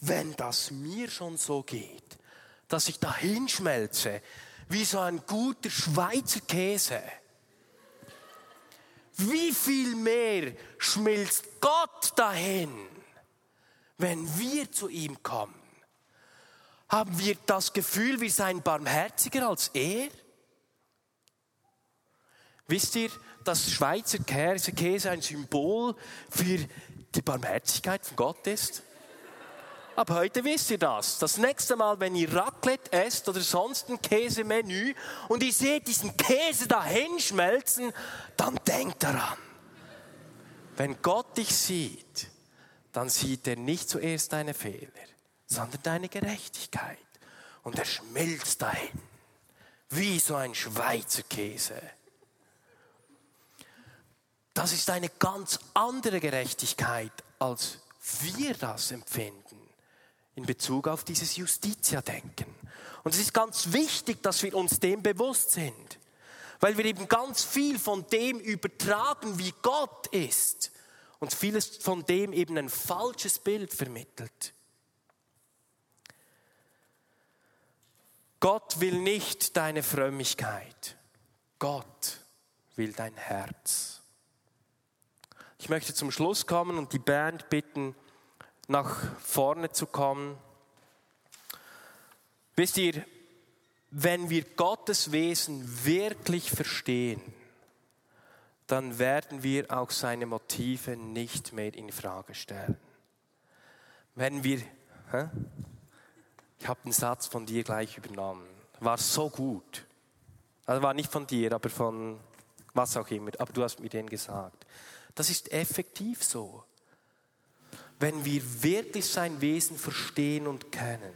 wenn 0.00 0.34
das 0.36 0.70
mir 0.70 1.10
schon 1.10 1.36
so 1.36 1.62
geht, 1.62 2.18
dass 2.68 2.88
ich 2.88 2.98
da 2.98 3.14
hinschmelze, 3.14 4.22
wie 4.68 4.84
so 4.84 4.98
ein 4.98 5.22
guter 5.26 5.70
Schweizer 5.70 6.40
Käse, 6.40 7.02
wie 9.18 9.52
viel 9.52 9.96
mehr 9.96 10.52
schmilzt 10.78 11.60
Gott 11.60 12.12
dahin, 12.16 12.70
wenn 13.98 14.38
wir 14.38 14.70
zu 14.70 14.88
ihm 14.88 15.22
kommen? 15.22 15.65
Haben 16.88 17.18
wir 17.18 17.36
das 17.46 17.72
Gefühl, 17.72 18.20
wir 18.20 18.30
seien 18.30 18.62
barmherziger 18.62 19.48
als 19.48 19.68
er? 19.74 20.08
Wisst 22.68 22.96
ihr, 22.96 23.10
dass 23.44 23.70
Schweizer 23.70 24.18
Käse 24.18 25.10
ein 25.10 25.22
Symbol 25.22 25.94
für 26.28 26.58
die 27.14 27.22
Barmherzigkeit 27.22 28.04
von 28.04 28.16
Gott 28.16 28.46
ist? 28.46 28.82
Ab 29.96 30.10
heute 30.10 30.44
wisst 30.44 30.70
ihr 30.70 30.78
das. 30.78 31.18
Das 31.18 31.38
nächste 31.38 31.74
Mal, 31.74 31.98
wenn 32.00 32.14
ihr 32.14 32.32
Raclette 32.34 32.92
esst 32.92 33.28
oder 33.30 33.40
sonst 33.40 33.88
ein 33.88 34.00
Käsemenü 34.02 34.94
und 35.28 35.42
ihr 35.42 35.52
seht 35.52 35.88
diesen 35.88 36.14
Käse 36.18 36.68
dahin 36.68 37.18
schmelzen, 37.18 37.92
dann 38.36 38.60
denkt 38.66 39.02
daran. 39.02 39.38
Wenn 40.76 41.00
Gott 41.00 41.38
dich 41.38 41.56
sieht, 41.56 42.28
dann 42.92 43.08
sieht 43.08 43.48
er 43.48 43.56
nicht 43.56 43.88
zuerst 43.88 44.34
deine 44.34 44.52
Fehler, 44.52 44.90
sondern 45.46 45.82
deine 45.82 46.08
Gerechtigkeit. 46.08 46.98
Und 47.62 47.78
er 47.78 47.84
schmilzt 47.84 48.62
dahin, 48.62 49.00
wie 49.90 50.18
so 50.18 50.34
ein 50.36 50.54
Schweizer 50.54 51.22
Käse. 51.22 51.80
Das 54.54 54.72
ist 54.72 54.88
eine 54.90 55.10
ganz 55.10 55.58
andere 55.74 56.20
Gerechtigkeit, 56.20 57.12
als 57.38 57.78
wir 58.22 58.54
das 58.54 58.90
empfinden. 58.90 59.56
in 60.36 60.44
Bezug 60.44 60.86
auf 60.86 61.02
dieses 61.02 61.36
Justitia-Denken. 61.36 62.54
Und 63.04 63.14
es 63.14 63.20
ist 63.20 63.32
ganz 63.32 63.72
wichtig, 63.72 64.22
dass 64.22 64.42
wir 64.42 64.54
uns 64.54 64.78
dem 64.80 65.02
bewusst 65.02 65.52
sind, 65.52 65.98
weil 66.60 66.76
wir 66.76 66.84
eben 66.84 67.08
ganz 67.08 67.42
viel 67.42 67.78
von 67.78 68.06
dem 68.08 68.38
übertragen, 68.38 69.38
wie 69.38 69.54
Gott 69.62 70.08
ist 70.08 70.72
und 71.20 71.32
vieles 71.32 71.78
von 71.78 72.04
dem 72.04 72.34
eben 72.34 72.58
ein 72.58 72.68
falsches 72.68 73.38
Bild 73.38 73.72
vermittelt. 73.72 74.52
Gott 78.40 78.80
will 78.80 78.98
nicht 78.98 79.56
deine 79.56 79.82
Frömmigkeit. 79.82 80.96
Gott 81.58 82.20
will 82.76 82.92
dein 82.92 83.16
Herz. 83.16 84.02
Ich 85.58 85.68
möchte 85.68 85.94
zum 85.94 86.10
Schluss 86.10 86.46
kommen 86.46 86.78
und 86.78 86.92
die 86.92 86.98
Band 86.98 87.48
bitten, 87.48 87.94
nach 88.68 89.16
vorne 89.20 89.70
zu 89.70 89.86
kommen. 89.86 90.36
Wisst 92.56 92.76
ihr, 92.78 93.04
wenn 93.90 94.28
wir 94.28 94.44
Gottes 94.44 95.12
Wesen 95.12 95.84
wirklich 95.84 96.50
verstehen, 96.50 97.22
dann 98.66 98.98
werden 98.98 99.42
wir 99.42 99.70
auch 99.70 99.90
seine 99.90 100.26
Motive 100.26 100.96
nicht 100.96 101.52
mehr 101.52 101.74
in 101.74 101.92
Frage 101.92 102.34
stellen. 102.34 102.76
Wenn 104.14 104.42
wir, 104.42 104.60
hä? 105.12 105.28
Ich 106.58 106.68
habe 106.68 106.80
den 106.84 106.92
Satz 106.92 107.26
von 107.26 107.46
dir 107.46 107.62
gleich 107.64 107.98
übernommen, 107.98 108.46
war 108.80 108.98
so 108.98 109.28
gut. 109.30 109.86
Also 110.64 110.82
war 110.82 110.94
nicht 110.94 111.10
von 111.10 111.26
dir, 111.26 111.52
aber 111.52 111.70
von 111.70 112.18
was 112.74 112.96
auch 112.96 113.08
immer, 113.08 113.30
aber 113.38 113.52
du 113.52 113.62
hast 113.62 113.80
mir 113.80 113.88
den 113.88 114.08
gesagt. 114.08 114.66
Das 115.14 115.30
ist 115.30 115.52
effektiv 115.52 116.22
so. 116.22 116.64
Wenn 117.98 118.24
wir 118.24 118.42
wirklich 118.62 119.06
sein 119.06 119.40
Wesen 119.40 119.78
verstehen 119.78 120.46
und 120.46 120.70
kennen, 120.70 121.12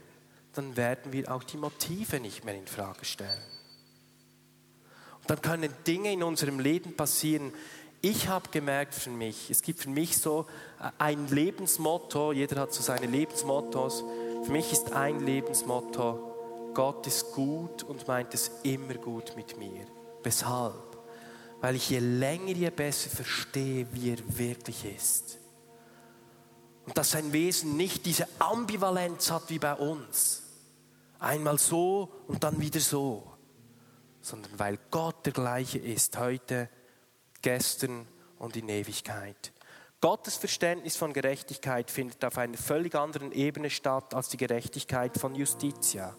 dann 0.54 0.76
werden 0.76 1.12
wir 1.12 1.30
auch 1.30 1.44
die 1.44 1.58
Motive 1.58 2.18
nicht 2.18 2.44
mehr 2.44 2.54
in 2.54 2.66
Frage 2.66 3.04
stellen. 3.04 3.42
Und 5.20 5.30
dann 5.30 5.42
können 5.42 5.72
Dinge 5.86 6.12
in 6.12 6.22
unserem 6.22 6.58
Leben 6.58 6.96
passieren. 6.96 7.52
Ich 8.00 8.28
habe 8.28 8.48
gemerkt 8.48 8.94
für 8.94 9.10
mich, 9.10 9.50
es 9.50 9.60
gibt 9.60 9.80
für 9.80 9.90
mich 9.90 10.16
so 10.16 10.46
ein 10.98 11.28
Lebensmotto, 11.28 12.32
jeder 12.32 12.62
hat 12.62 12.72
so 12.72 12.82
seine 12.82 13.06
Lebensmottos. 13.06 14.02
Für 14.50 14.56
mich 14.56 14.72
ist 14.72 14.92
ein 14.92 15.20
Lebensmotto, 15.20 16.72
Gott 16.74 17.06
ist 17.06 17.30
gut 17.34 17.84
und 17.84 18.08
meint 18.08 18.34
es 18.34 18.50
immer 18.64 18.94
gut 18.94 19.36
mit 19.36 19.56
mir. 19.56 19.86
Weshalb? 20.24 20.90
weil 21.60 21.76
ich 21.76 21.90
je 21.90 21.98
länger, 21.98 22.52
je 22.52 22.70
besser 22.70 23.10
verstehe, 23.10 23.86
wie 23.92 24.10
er 24.10 24.38
wirklich 24.38 24.84
ist. 24.84 25.38
Und 26.86 26.96
dass 26.96 27.12
sein 27.12 27.32
Wesen 27.32 27.76
nicht 27.76 28.06
diese 28.06 28.26
Ambivalenz 28.38 29.30
hat 29.30 29.50
wie 29.50 29.58
bei 29.58 29.74
uns. 29.74 30.42
Einmal 31.18 31.58
so 31.58 32.10
und 32.26 32.42
dann 32.42 32.60
wieder 32.60 32.80
so. 32.80 33.30
Sondern 34.22 34.58
weil 34.58 34.78
Gott 34.90 35.26
der 35.26 35.32
gleiche 35.32 35.78
ist, 35.78 36.18
heute, 36.18 36.68
gestern 37.42 38.06
und 38.38 38.56
in 38.56 38.68
Ewigkeit. 38.68 39.52
Gottes 40.00 40.36
Verständnis 40.36 40.96
von 40.96 41.12
Gerechtigkeit 41.12 41.90
findet 41.90 42.24
auf 42.24 42.38
einer 42.38 42.56
völlig 42.56 42.94
anderen 42.94 43.32
Ebene 43.32 43.70
statt 43.70 44.14
als 44.14 44.28
die 44.28 44.38
Gerechtigkeit 44.38 45.18
von 45.18 45.34
Justitia. 45.34 46.16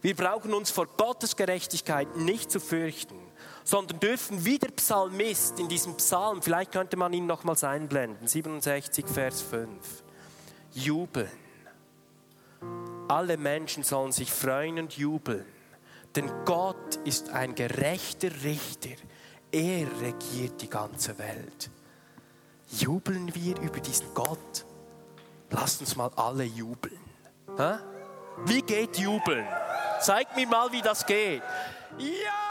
Wir 0.00 0.14
brauchen 0.14 0.54
uns 0.54 0.70
vor 0.70 0.86
Gottes 0.86 1.34
Gerechtigkeit 1.34 2.16
nicht 2.16 2.50
zu 2.50 2.60
fürchten 2.60 3.18
sondern 3.68 4.00
dürfen 4.00 4.46
wie 4.46 4.58
der 4.58 4.70
Psalmist 4.70 5.60
in 5.60 5.68
diesem 5.68 5.94
Psalm, 5.96 6.40
vielleicht 6.40 6.72
könnte 6.72 6.96
man 6.96 7.12
ihn 7.12 7.26
nochmals 7.26 7.64
einblenden, 7.64 8.26
67 8.26 9.06
Vers 9.06 9.42
5, 9.42 9.68
jubeln. 10.72 11.30
Alle 13.08 13.36
Menschen 13.36 13.82
sollen 13.82 14.12
sich 14.12 14.32
freuen 14.32 14.78
und 14.78 14.96
jubeln, 14.96 15.44
denn 16.16 16.30
Gott 16.46 16.96
ist 17.04 17.28
ein 17.28 17.54
gerechter 17.54 18.30
Richter. 18.42 18.96
Er 19.52 19.86
regiert 20.00 20.62
die 20.62 20.70
ganze 20.70 21.18
Welt. 21.18 21.70
Jubeln 22.68 23.34
wir 23.34 23.58
über 23.60 23.80
diesen 23.80 24.12
Gott? 24.14 24.64
Lasst 25.50 25.80
uns 25.80 25.96
mal 25.96 26.10
alle 26.16 26.44
jubeln. 26.44 27.00
Wie 28.44 28.62
geht 28.62 28.98
jubeln? 28.98 29.46
Zeig 30.00 30.36
mir 30.36 30.46
mal, 30.46 30.70
wie 30.70 30.82
das 30.82 31.04
geht. 31.06 31.42
Ja! 31.98 32.48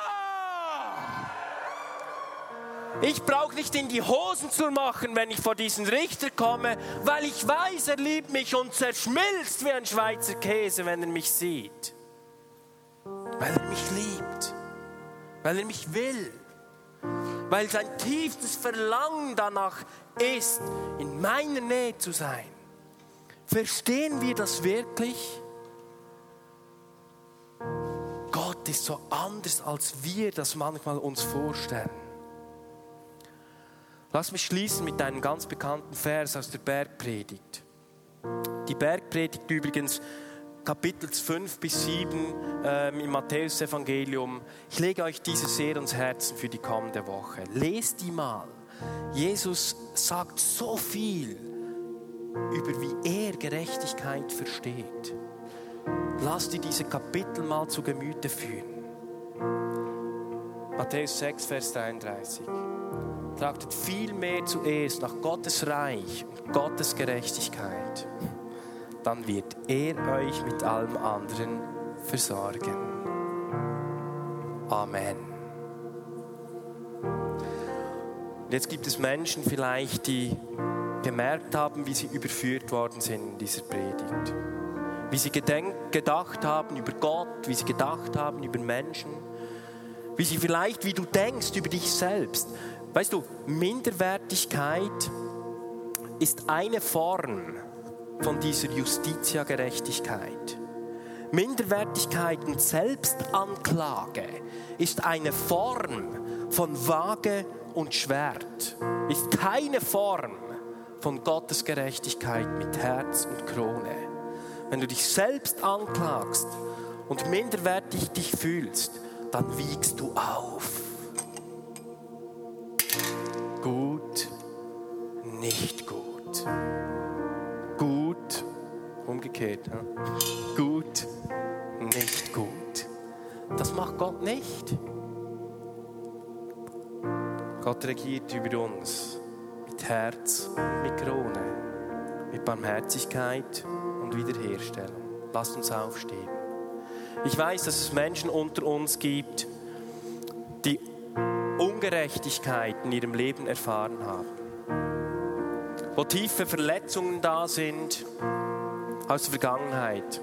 Ich 3.02 3.22
brauche 3.22 3.54
nicht 3.54 3.76
in 3.76 3.90
die 3.90 4.02
Hosen 4.02 4.50
zu 4.50 4.72
machen, 4.72 5.16
wenn 5.16 5.30
ich 5.30 5.40
vor 5.40 5.54
diesen 5.54 5.86
Richter 5.86 6.32
komme, 6.32 6.78
weil 7.04 7.26
ich 7.26 7.48
weiß, 7.48 7.90
er 7.90 7.98
liebt 7.98 8.32
mich 8.32 8.56
und 8.56 8.74
zerschmilzt 8.74 9.64
wie 9.64 9.72
ein 9.72 9.86
Schweizer 9.86 10.34
Käse, 10.36 10.84
wenn 10.86 11.04
er 11.04 11.08
mich 11.08 11.32
sieht. 11.32 11.94
Weil 13.04 13.54
er 13.56 13.70
mich 13.70 13.92
liebt, 13.92 14.54
weil 15.44 15.60
er 15.60 15.66
mich 15.66 15.94
will, 15.94 16.34
weil 17.50 17.70
sein 17.70 17.98
tiefstes 17.98 18.56
Verlangen 18.56 19.36
danach 19.36 19.78
ist, 20.20 20.62
in 21.00 21.22
meiner 21.22 21.62
Nähe 21.62 21.98
zu 21.98 22.12
sein. 22.12 22.46
Verstehen 23.46 24.22
wir 24.22 24.36
das 24.36 24.64
wirklich? 24.64 25.42
Gott 28.32 28.68
ist 28.68 28.84
so 28.84 29.00
anders, 29.10 29.62
als 29.62 30.04
wir 30.04 30.32
das 30.32 30.56
manchmal 30.56 30.98
uns 30.98 31.22
vorstellen. 31.22 31.90
Lass 34.12 34.32
mich 34.32 34.46
schließen 34.46 34.84
mit 34.84 35.02
einem 35.02 35.22
ganz 35.22 35.46
bekannten 35.46 35.94
Vers 35.94 36.36
aus 36.36 36.50
der 36.50 36.60
Bergpredigt. 36.60 37.64
Die 38.68 38.76
Bergpredigt 38.76 39.50
übrigens, 39.50 40.02
Kapitel 40.68 41.08
5 41.10 41.60
bis 41.60 41.86
7 41.86 42.10
ähm, 42.66 43.00
im 43.00 43.10
Matthäus-Evangelium. 43.12 44.42
Ich 44.70 44.80
lege 44.80 45.02
euch 45.06 45.22
diese 45.22 45.48
sehr 45.48 45.78
ans 45.78 45.94
Herzen 45.94 46.36
für 46.36 46.50
die 46.50 46.58
kommende 46.58 47.08
Woche. 47.08 47.46
Lest 47.54 48.02
die 48.02 48.12
mal. 48.12 48.50
Jesus 49.14 49.78
sagt 49.94 50.38
so 50.38 50.76
viel 50.76 51.38
über 52.52 52.82
wie 52.82 53.10
er 53.10 53.38
Gerechtigkeit 53.38 54.30
versteht. 54.30 55.16
Lass 56.20 56.50
dir 56.50 56.60
diese 56.60 56.84
Kapitel 56.84 57.46
mal 57.46 57.70
zu 57.70 57.82
Gemüte 57.82 58.28
führen. 58.28 58.84
Matthäus 60.78 61.18
6, 61.20 61.46
Vers 61.46 61.72
33. 61.72 62.46
Trachtet 63.40 63.74
vielmehr 63.74 64.44
zuerst 64.44 65.02
nach 65.02 65.16
Gottes 65.22 65.66
Reich 65.66 66.26
und 66.26 66.52
Gottes 66.52 66.94
Gerechtigkeit. 66.94 68.06
Dann 69.08 69.26
wird 69.26 69.56
er 69.70 69.96
euch 70.18 70.44
mit 70.44 70.64
allem 70.64 70.98
anderen 70.98 71.62
versorgen. 72.04 72.76
Amen. 74.68 75.16
Jetzt 78.50 78.68
gibt 78.68 78.86
es 78.86 79.00
Menschen 79.00 79.44
vielleicht, 79.46 80.08
die 80.08 80.36
gemerkt 81.04 81.56
haben, 81.56 81.88
wie 81.88 81.94
sie 81.94 82.08
überführt 82.08 82.70
worden 82.74 83.00
sind 83.00 83.22
in 83.22 83.38
dieser 83.38 83.62
Predigt. 83.62 84.36
Wie 85.10 85.18
sie 85.18 85.30
gedacht 85.30 86.44
haben 86.44 86.76
über 86.76 86.92
Gott, 86.92 87.48
wie 87.48 87.54
sie 87.54 87.64
gedacht 87.64 88.18
haben 88.18 88.44
über 88.44 88.60
Menschen. 88.60 89.12
Wie 90.18 90.26
sie 90.26 90.36
vielleicht, 90.36 90.84
wie 90.84 90.92
du 90.92 91.06
denkst 91.06 91.56
über 91.56 91.70
dich 91.70 91.90
selbst. 91.90 92.50
Weißt 92.94 93.14
du, 93.14 93.24
Minderwertigkeit 93.46 95.10
ist 96.20 96.50
eine 96.50 96.82
Form 96.82 97.56
von 98.22 98.40
dieser 98.40 98.70
Justitia-Gerechtigkeit. 98.72 100.58
Minderwertigkeit 101.32 102.44
und 102.46 102.62
Selbstanklage 102.62 104.28
ist 104.78 105.04
eine 105.04 105.32
Form 105.32 106.50
von 106.50 106.88
Waage 106.88 107.46
und 107.74 107.94
Schwert, 107.94 108.78
ist 109.10 109.32
keine 109.32 109.82
Form 109.82 110.32
von 111.02 111.24
Gottes 111.24 111.66
Gerechtigkeit 111.66 112.48
mit 112.58 112.78
Herz 112.78 113.26
und 113.26 113.46
Krone. 113.46 113.96
Wenn 114.70 114.80
du 114.80 114.88
dich 114.88 115.06
selbst 115.06 115.64
anklagst 115.64 116.48
und 117.10 117.30
minderwertig 117.30 118.10
dich 118.10 118.32
fühlst, 118.32 118.92
dann 119.32 119.58
wiegst 119.58 120.00
du 120.00 120.14
auf. 120.14 120.82
Gut, 123.62 124.28
nicht 125.40 125.86
gut. 125.86 126.08
Gut, 126.28 126.46
umgekehrt. 129.08 129.68
Ja? 129.68 129.82
Gut, 130.56 131.08
nicht 131.96 132.34
gut. 132.34 132.86
Das 133.58 133.74
macht 133.74 133.98
Gott 133.98 134.22
nicht. 134.22 134.78
Gott 137.62 137.86
regiert 137.86 138.34
über 138.34 138.64
uns 138.64 139.20
mit 139.70 139.84
Herz, 139.88 140.50
mit 140.84 140.98
Krone, 140.98 142.28
mit 142.32 142.46
Barmherzigkeit 142.46 143.66
und 144.02 144.16
Wiederherstellung. 144.16 145.30
Lasst 145.34 145.56
uns 145.56 145.72
aufstehen. 145.72 146.30
Ich 147.26 147.38
weiß, 147.38 147.64
dass 147.64 147.80
es 147.80 147.94
Menschen 147.94 148.30
unter 148.30 148.66
uns 148.66 149.00
gibt, 149.00 149.48
die 150.66 150.80
Ungerechtigkeit 151.58 152.76
in 152.86 152.92
ihrem 152.92 153.14
Leben 153.14 153.48
erfahren 153.48 153.98
haben, 154.06 154.28
wo 155.96 156.04
tiefe 156.04 156.46
Verletzungen 156.46 157.22
da 157.22 157.48
sind, 157.48 158.06
aus 159.08 159.24
der 159.24 159.40
Vergangenheit. 159.40 160.22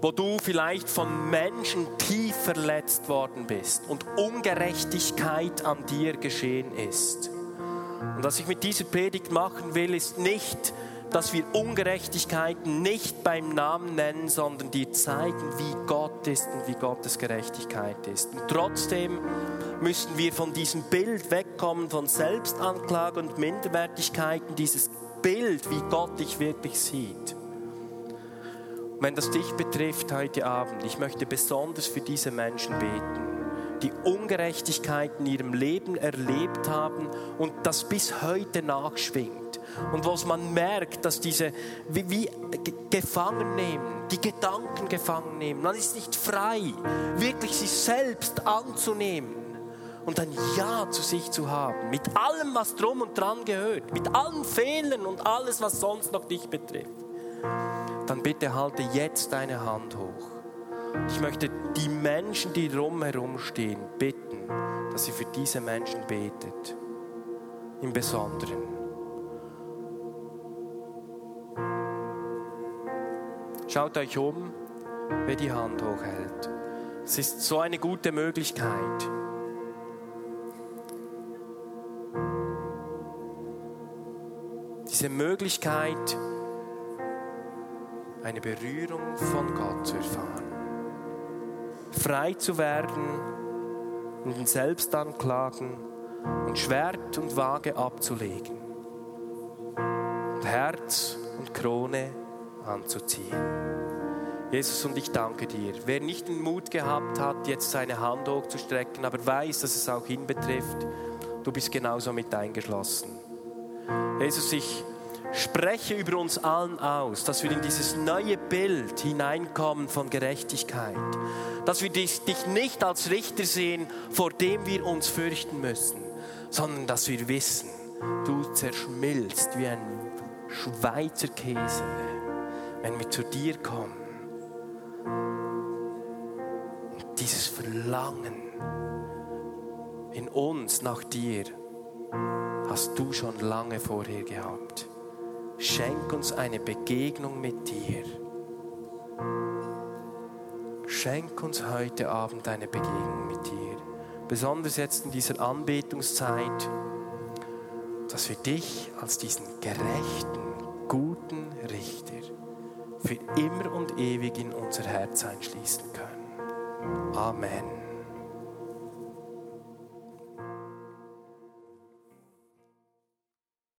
Wo 0.00 0.12
du 0.12 0.36
vielleicht 0.42 0.88
von 0.88 1.30
Menschen 1.30 1.86
tief 1.98 2.36
verletzt 2.36 3.08
worden 3.08 3.46
bist 3.46 3.88
und 3.88 4.04
Ungerechtigkeit 4.18 5.64
an 5.64 5.84
dir 5.86 6.16
geschehen 6.16 6.72
ist. 6.76 7.30
Und 8.16 8.22
was 8.22 8.38
ich 8.38 8.46
mit 8.46 8.62
dieser 8.62 8.84
Predigt 8.84 9.32
machen 9.32 9.74
will, 9.74 9.94
ist 9.94 10.18
nicht, 10.18 10.74
dass 11.10 11.32
wir 11.32 11.44
Ungerechtigkeiten 11.54 12.82
nicht 12.82 13.24
beim 13.24 13.54
Namen 13.54 13.94
nennen, 13.94 14.28
sondern 14.28 14.70
dir 14.70 14.92
zeigen, 14.92 15.58
wie 15.58 15.86
Gott 15.86 16.26
ist 16.26 16.46
und 16.52 16.68
wie 16.68 16.78
Gottes 16.78 17.18
Gerechtigkeit 17.18 18.06
ist. 18.06 18.32
Und 18.32 18.48
trotzdem 18.48 19.20
müssen 19.80 20.16
wir 20.16 20.32
von 20.32 20.52
diesem 20.52 20.82
Bild 20.84 21.30
wegkommen, 21.30 21.90
von 21.90 22.06
Selbstanklage 22.06 23.20
und 23.20 23.38
Minderwertigkeiten, 23.38 24.54
dieses 24.56 24.90
Bild, 25.22 25.70
wie 25.70 25.80
Gott 25.90 26.18
dich 26.18 26.38
wirklich 26.38 26.78
sieht. 26.78 27.36
wenn 29.00 29.14
das 29.14 29.30
dich 29.30 29.52
betrifft 29.52 30.12
heute 30.12 30.46
Abend, 30.46 30.84
ich 30.84 30.98
möchte 30.98 31.26
besonders 31.26 31.86
für 31.86 32.00
diese 32.00 32.30
Menschen 32.30 32.78
beten 32.78 33.26
die 33.82 33.92
Ungerechtigkeit 34.04 35.12
in 35.18 35.26
ihrem 35.26 35.52
Leben 35.52 35.96
erlebt 35.96 36.68
haben 36.68 37.08
und 37.38 37.52
das 37.62 37.88
bis 37.88 38.22
heute 38.22 38.62
nachschwingt. 38.62 39.60
Und 39.92 40.04
wo 40.04 40.16
man 40.26 40.54
merkt, 40.54 41.04
dass 41.04 41.20
diese 41.20 41.52
wie, 41.88 42.08
wie 42.08 42.28
gefangen 42.90 43.54
nehmen, 43.54 44.06
die 44.10 44.20
Gedanken 44.20 44.88
gefangen 44.88 45.38
nehmen. 45.38 45.62
Man 45.62 45.76
ist 45.76 45.94
nicht 45.96 46.14
frei, 46.14 46.72
wirklich 47.16 47.54
sich 47.54 47.70
selbst 47.70 48.46
anzunehmen 48.46 49.45
und 50.06 50.20
ein 50.20 50.32
Ja 50.56 50.88
zu 50.90 51.02
sich 51.02 51.30
zu 51.30 51.50
haben. 51.50 51.90
Mit 51.90 52.16
allem, 52.16 52.54
was 52.54 52.76
drum 52.76 53.02
und 53.02 53.18
dran 53.18 53.44
gehört. 53.44 53.92
Mit 53.92 54.14
allen 54.14 54.44
Fehlern 54.44 55.04
und 55.04 55.26
alles, 55.26 55.60
was 55.60 55.80
sonst 55.80 56.12
noch 56.12 56.26
dich 56.26 56.48
betrifft. 56.48 56.88
Dann 58.06 58.22
bitte 58.22 58.54
halte 58.54 58.82
jetzt 58.94 59.32
deine 59.32 59.60
Hand 59.60 59.96
hoch. 59.96 60.30
Ich 61.08 61.20
möchte 61.20 61.50
die 61.76 61.88
Menschen, 61.88 62.52
die 62.52 62.68
drumherum 62.68 63.38
stehen, 63.38 63.80
bitten, 63.98 64.48
dass 64.92 65.04
sie 65.04 65.12
für 65.12 65.26
diese 65.26 65.60
Menschen 65.60 66.00
betet. 66.06 66.76
Im 67.82 67.92
Besonderen. 67.92 68.62
Schaut 73.68 73.98
euch 73.98 74.16
um, 74.16 74.52
wer 75.26 75.36
die 75.36 75.52
Hand 75.52 75.82
hochhält. 75.82 76.48
Es 77.04 77.18
ist 77.18 77.42
so 77.42 77.58
eine 77.58 77.78
gute 77.78 78.12
Möglichkeit. 78.12 79.16
Diese 84.96 85.10
Möglichkeit, 85.10 86.16
eine 88.22 88.40
Berührung 88.40 89.14
von 89.14 89.54
Gott 89.54 89.86
zu 89.86 89.94
erfahren 89.96 90.46
frei 91.92 92.32
zu 92.32 92.56
werden 92.56 93.04
in 94.24 94.32
den 94.32 94.46
Selbstanklagen 94.46 95.76
und 96.46 96.58
Schwert 96.58 97.18
und 97.18 97.36
Waage 97.36 97.76
abzulegen 97.76 98.56
und 99.76 100.46
Herz 100.46 101.18
und 101.40 101.52
Krone 101.52 102.12
anzuziehen. 102.64 103.36
Jesus, 104.50 104.82
und 104.86 104.96
ich 104.96 105.10
danke 105.10 105.46
dir. 105.46 105.74
Wer 105.84 106.00
nicht 106.00 106.26
den 106.26 106.40
Mut 106.40 106.70
gehabt 106.70 107.20
hat, 107.20 107.46
jetzt 107.46 107.70
seine 107.70 108.00
Hand 108.00 108.26
hochzustrecken, 108.30 109.04
aber 109.04 109.26
weiß, 109.26 109.60
dass 109.60 109.76
es 109.76 109.90
auch 109.90 110.08
ihn 110.08 110.26
betrifft, 110.26 110.86
du 111.42 111.52
bist 111.52 111.70
genauso 111.70 112.14
mit 112.14 112.34
eingeschlossen. 112.34 113.25
Jesus, 114.20 114.52
ich 114.52 114.84
spreche 115.32 115.94
über 115.94 116.18
uns 116.18 116.38
allen 116.38 116.78
aus, 116.78 117.24
dass 117.24 117.42
wir 117.42 117.50
in 117.50 117.60
dieses 117.60 117.96
neue 117.96 118.36
Bild 118.36 119.00
hineinkommen 119.00 119.88
von 119.88 120.10
Gerechtigkeit. 120.10 120.96
Dass 121.64 121.82
wir 121.82 121.90
dich, 121.90 122.20
nicht 122.48 122.84
als 122.84 123.10
Richter 123.10 123.44
sehen, 123.44 123.86
vor 124.10 124.30
dem 124.30 124.66
wir 124.66 124.86
uns 124.86 125.08
fürchten 125.08 125.60
müssen, 125.60 126.00
sondern 126.50 126.86
dass 126.86 127.08
wir 127.08 127.28
wissen, 127.28 127.68
du 128.24 128.42
zerschmilzt 128.52 129.58
wie 129.58 129.66
ein 129.66 130.10
Schweizer 130.48 131.28
Käse, 131.28 131.84
wenn 132.82 132.98
wir 132.98 133.10
zu 133.10 133.22
dir 133.22 133.58
kommen. 133.58 133.96
Und 136.94 137.20
dieses 137.20 137.46
Verlangen 137.46 138.42
in 140.12 140.28
uns 140.28 140.82
nach 140.82 141.04
dir 141.04 141.44
hast 142.68 142.98
du 142.98 143.12
schon 143.12 143.38
lange 143.40 143.80
vorher 143.80 144.22
gehabt. 144.22 144.88
Schenk 145.58 146.12
uns 146.12 146.32
eine 146.32 146.60
Begegnung 146.60 147.40
mit 147.40 147.68
dir. 147.68 148.04
Schenk 150.86 151.42
uns 151.42 151.64
heute 151.68 152.10
Abend 152.10 152.46
eine 152.48 152.68
Begegnung 152.68 153.28
mit 153.28 153.46
dir. 153.46 153.76
Besonders 154.28 154.76
jetzt 154.76 155.04
in 155.04 155.10
dieser 155.10 155.40
Anbetungszeit, 155.40 156.68
dass 158.10 158.28
wir 158.28 158.36
dich 158.36 158.90
als 159.00 159.18
diesen 159.18 159.46
gerechten, 159.60 160.40
guten 160.88 161.52
Richter 161.70 162.14
für 163.04 163.18
immer 163.36 163.72
und 163.72 163.98
ewig 163.98 164.38
in 164.38 164.52
unser 164.52 164.82
Herz 164.84 165.24
einschließen 165.24 165.92
können. 165.92 167.16
Amen. 167.16 167.75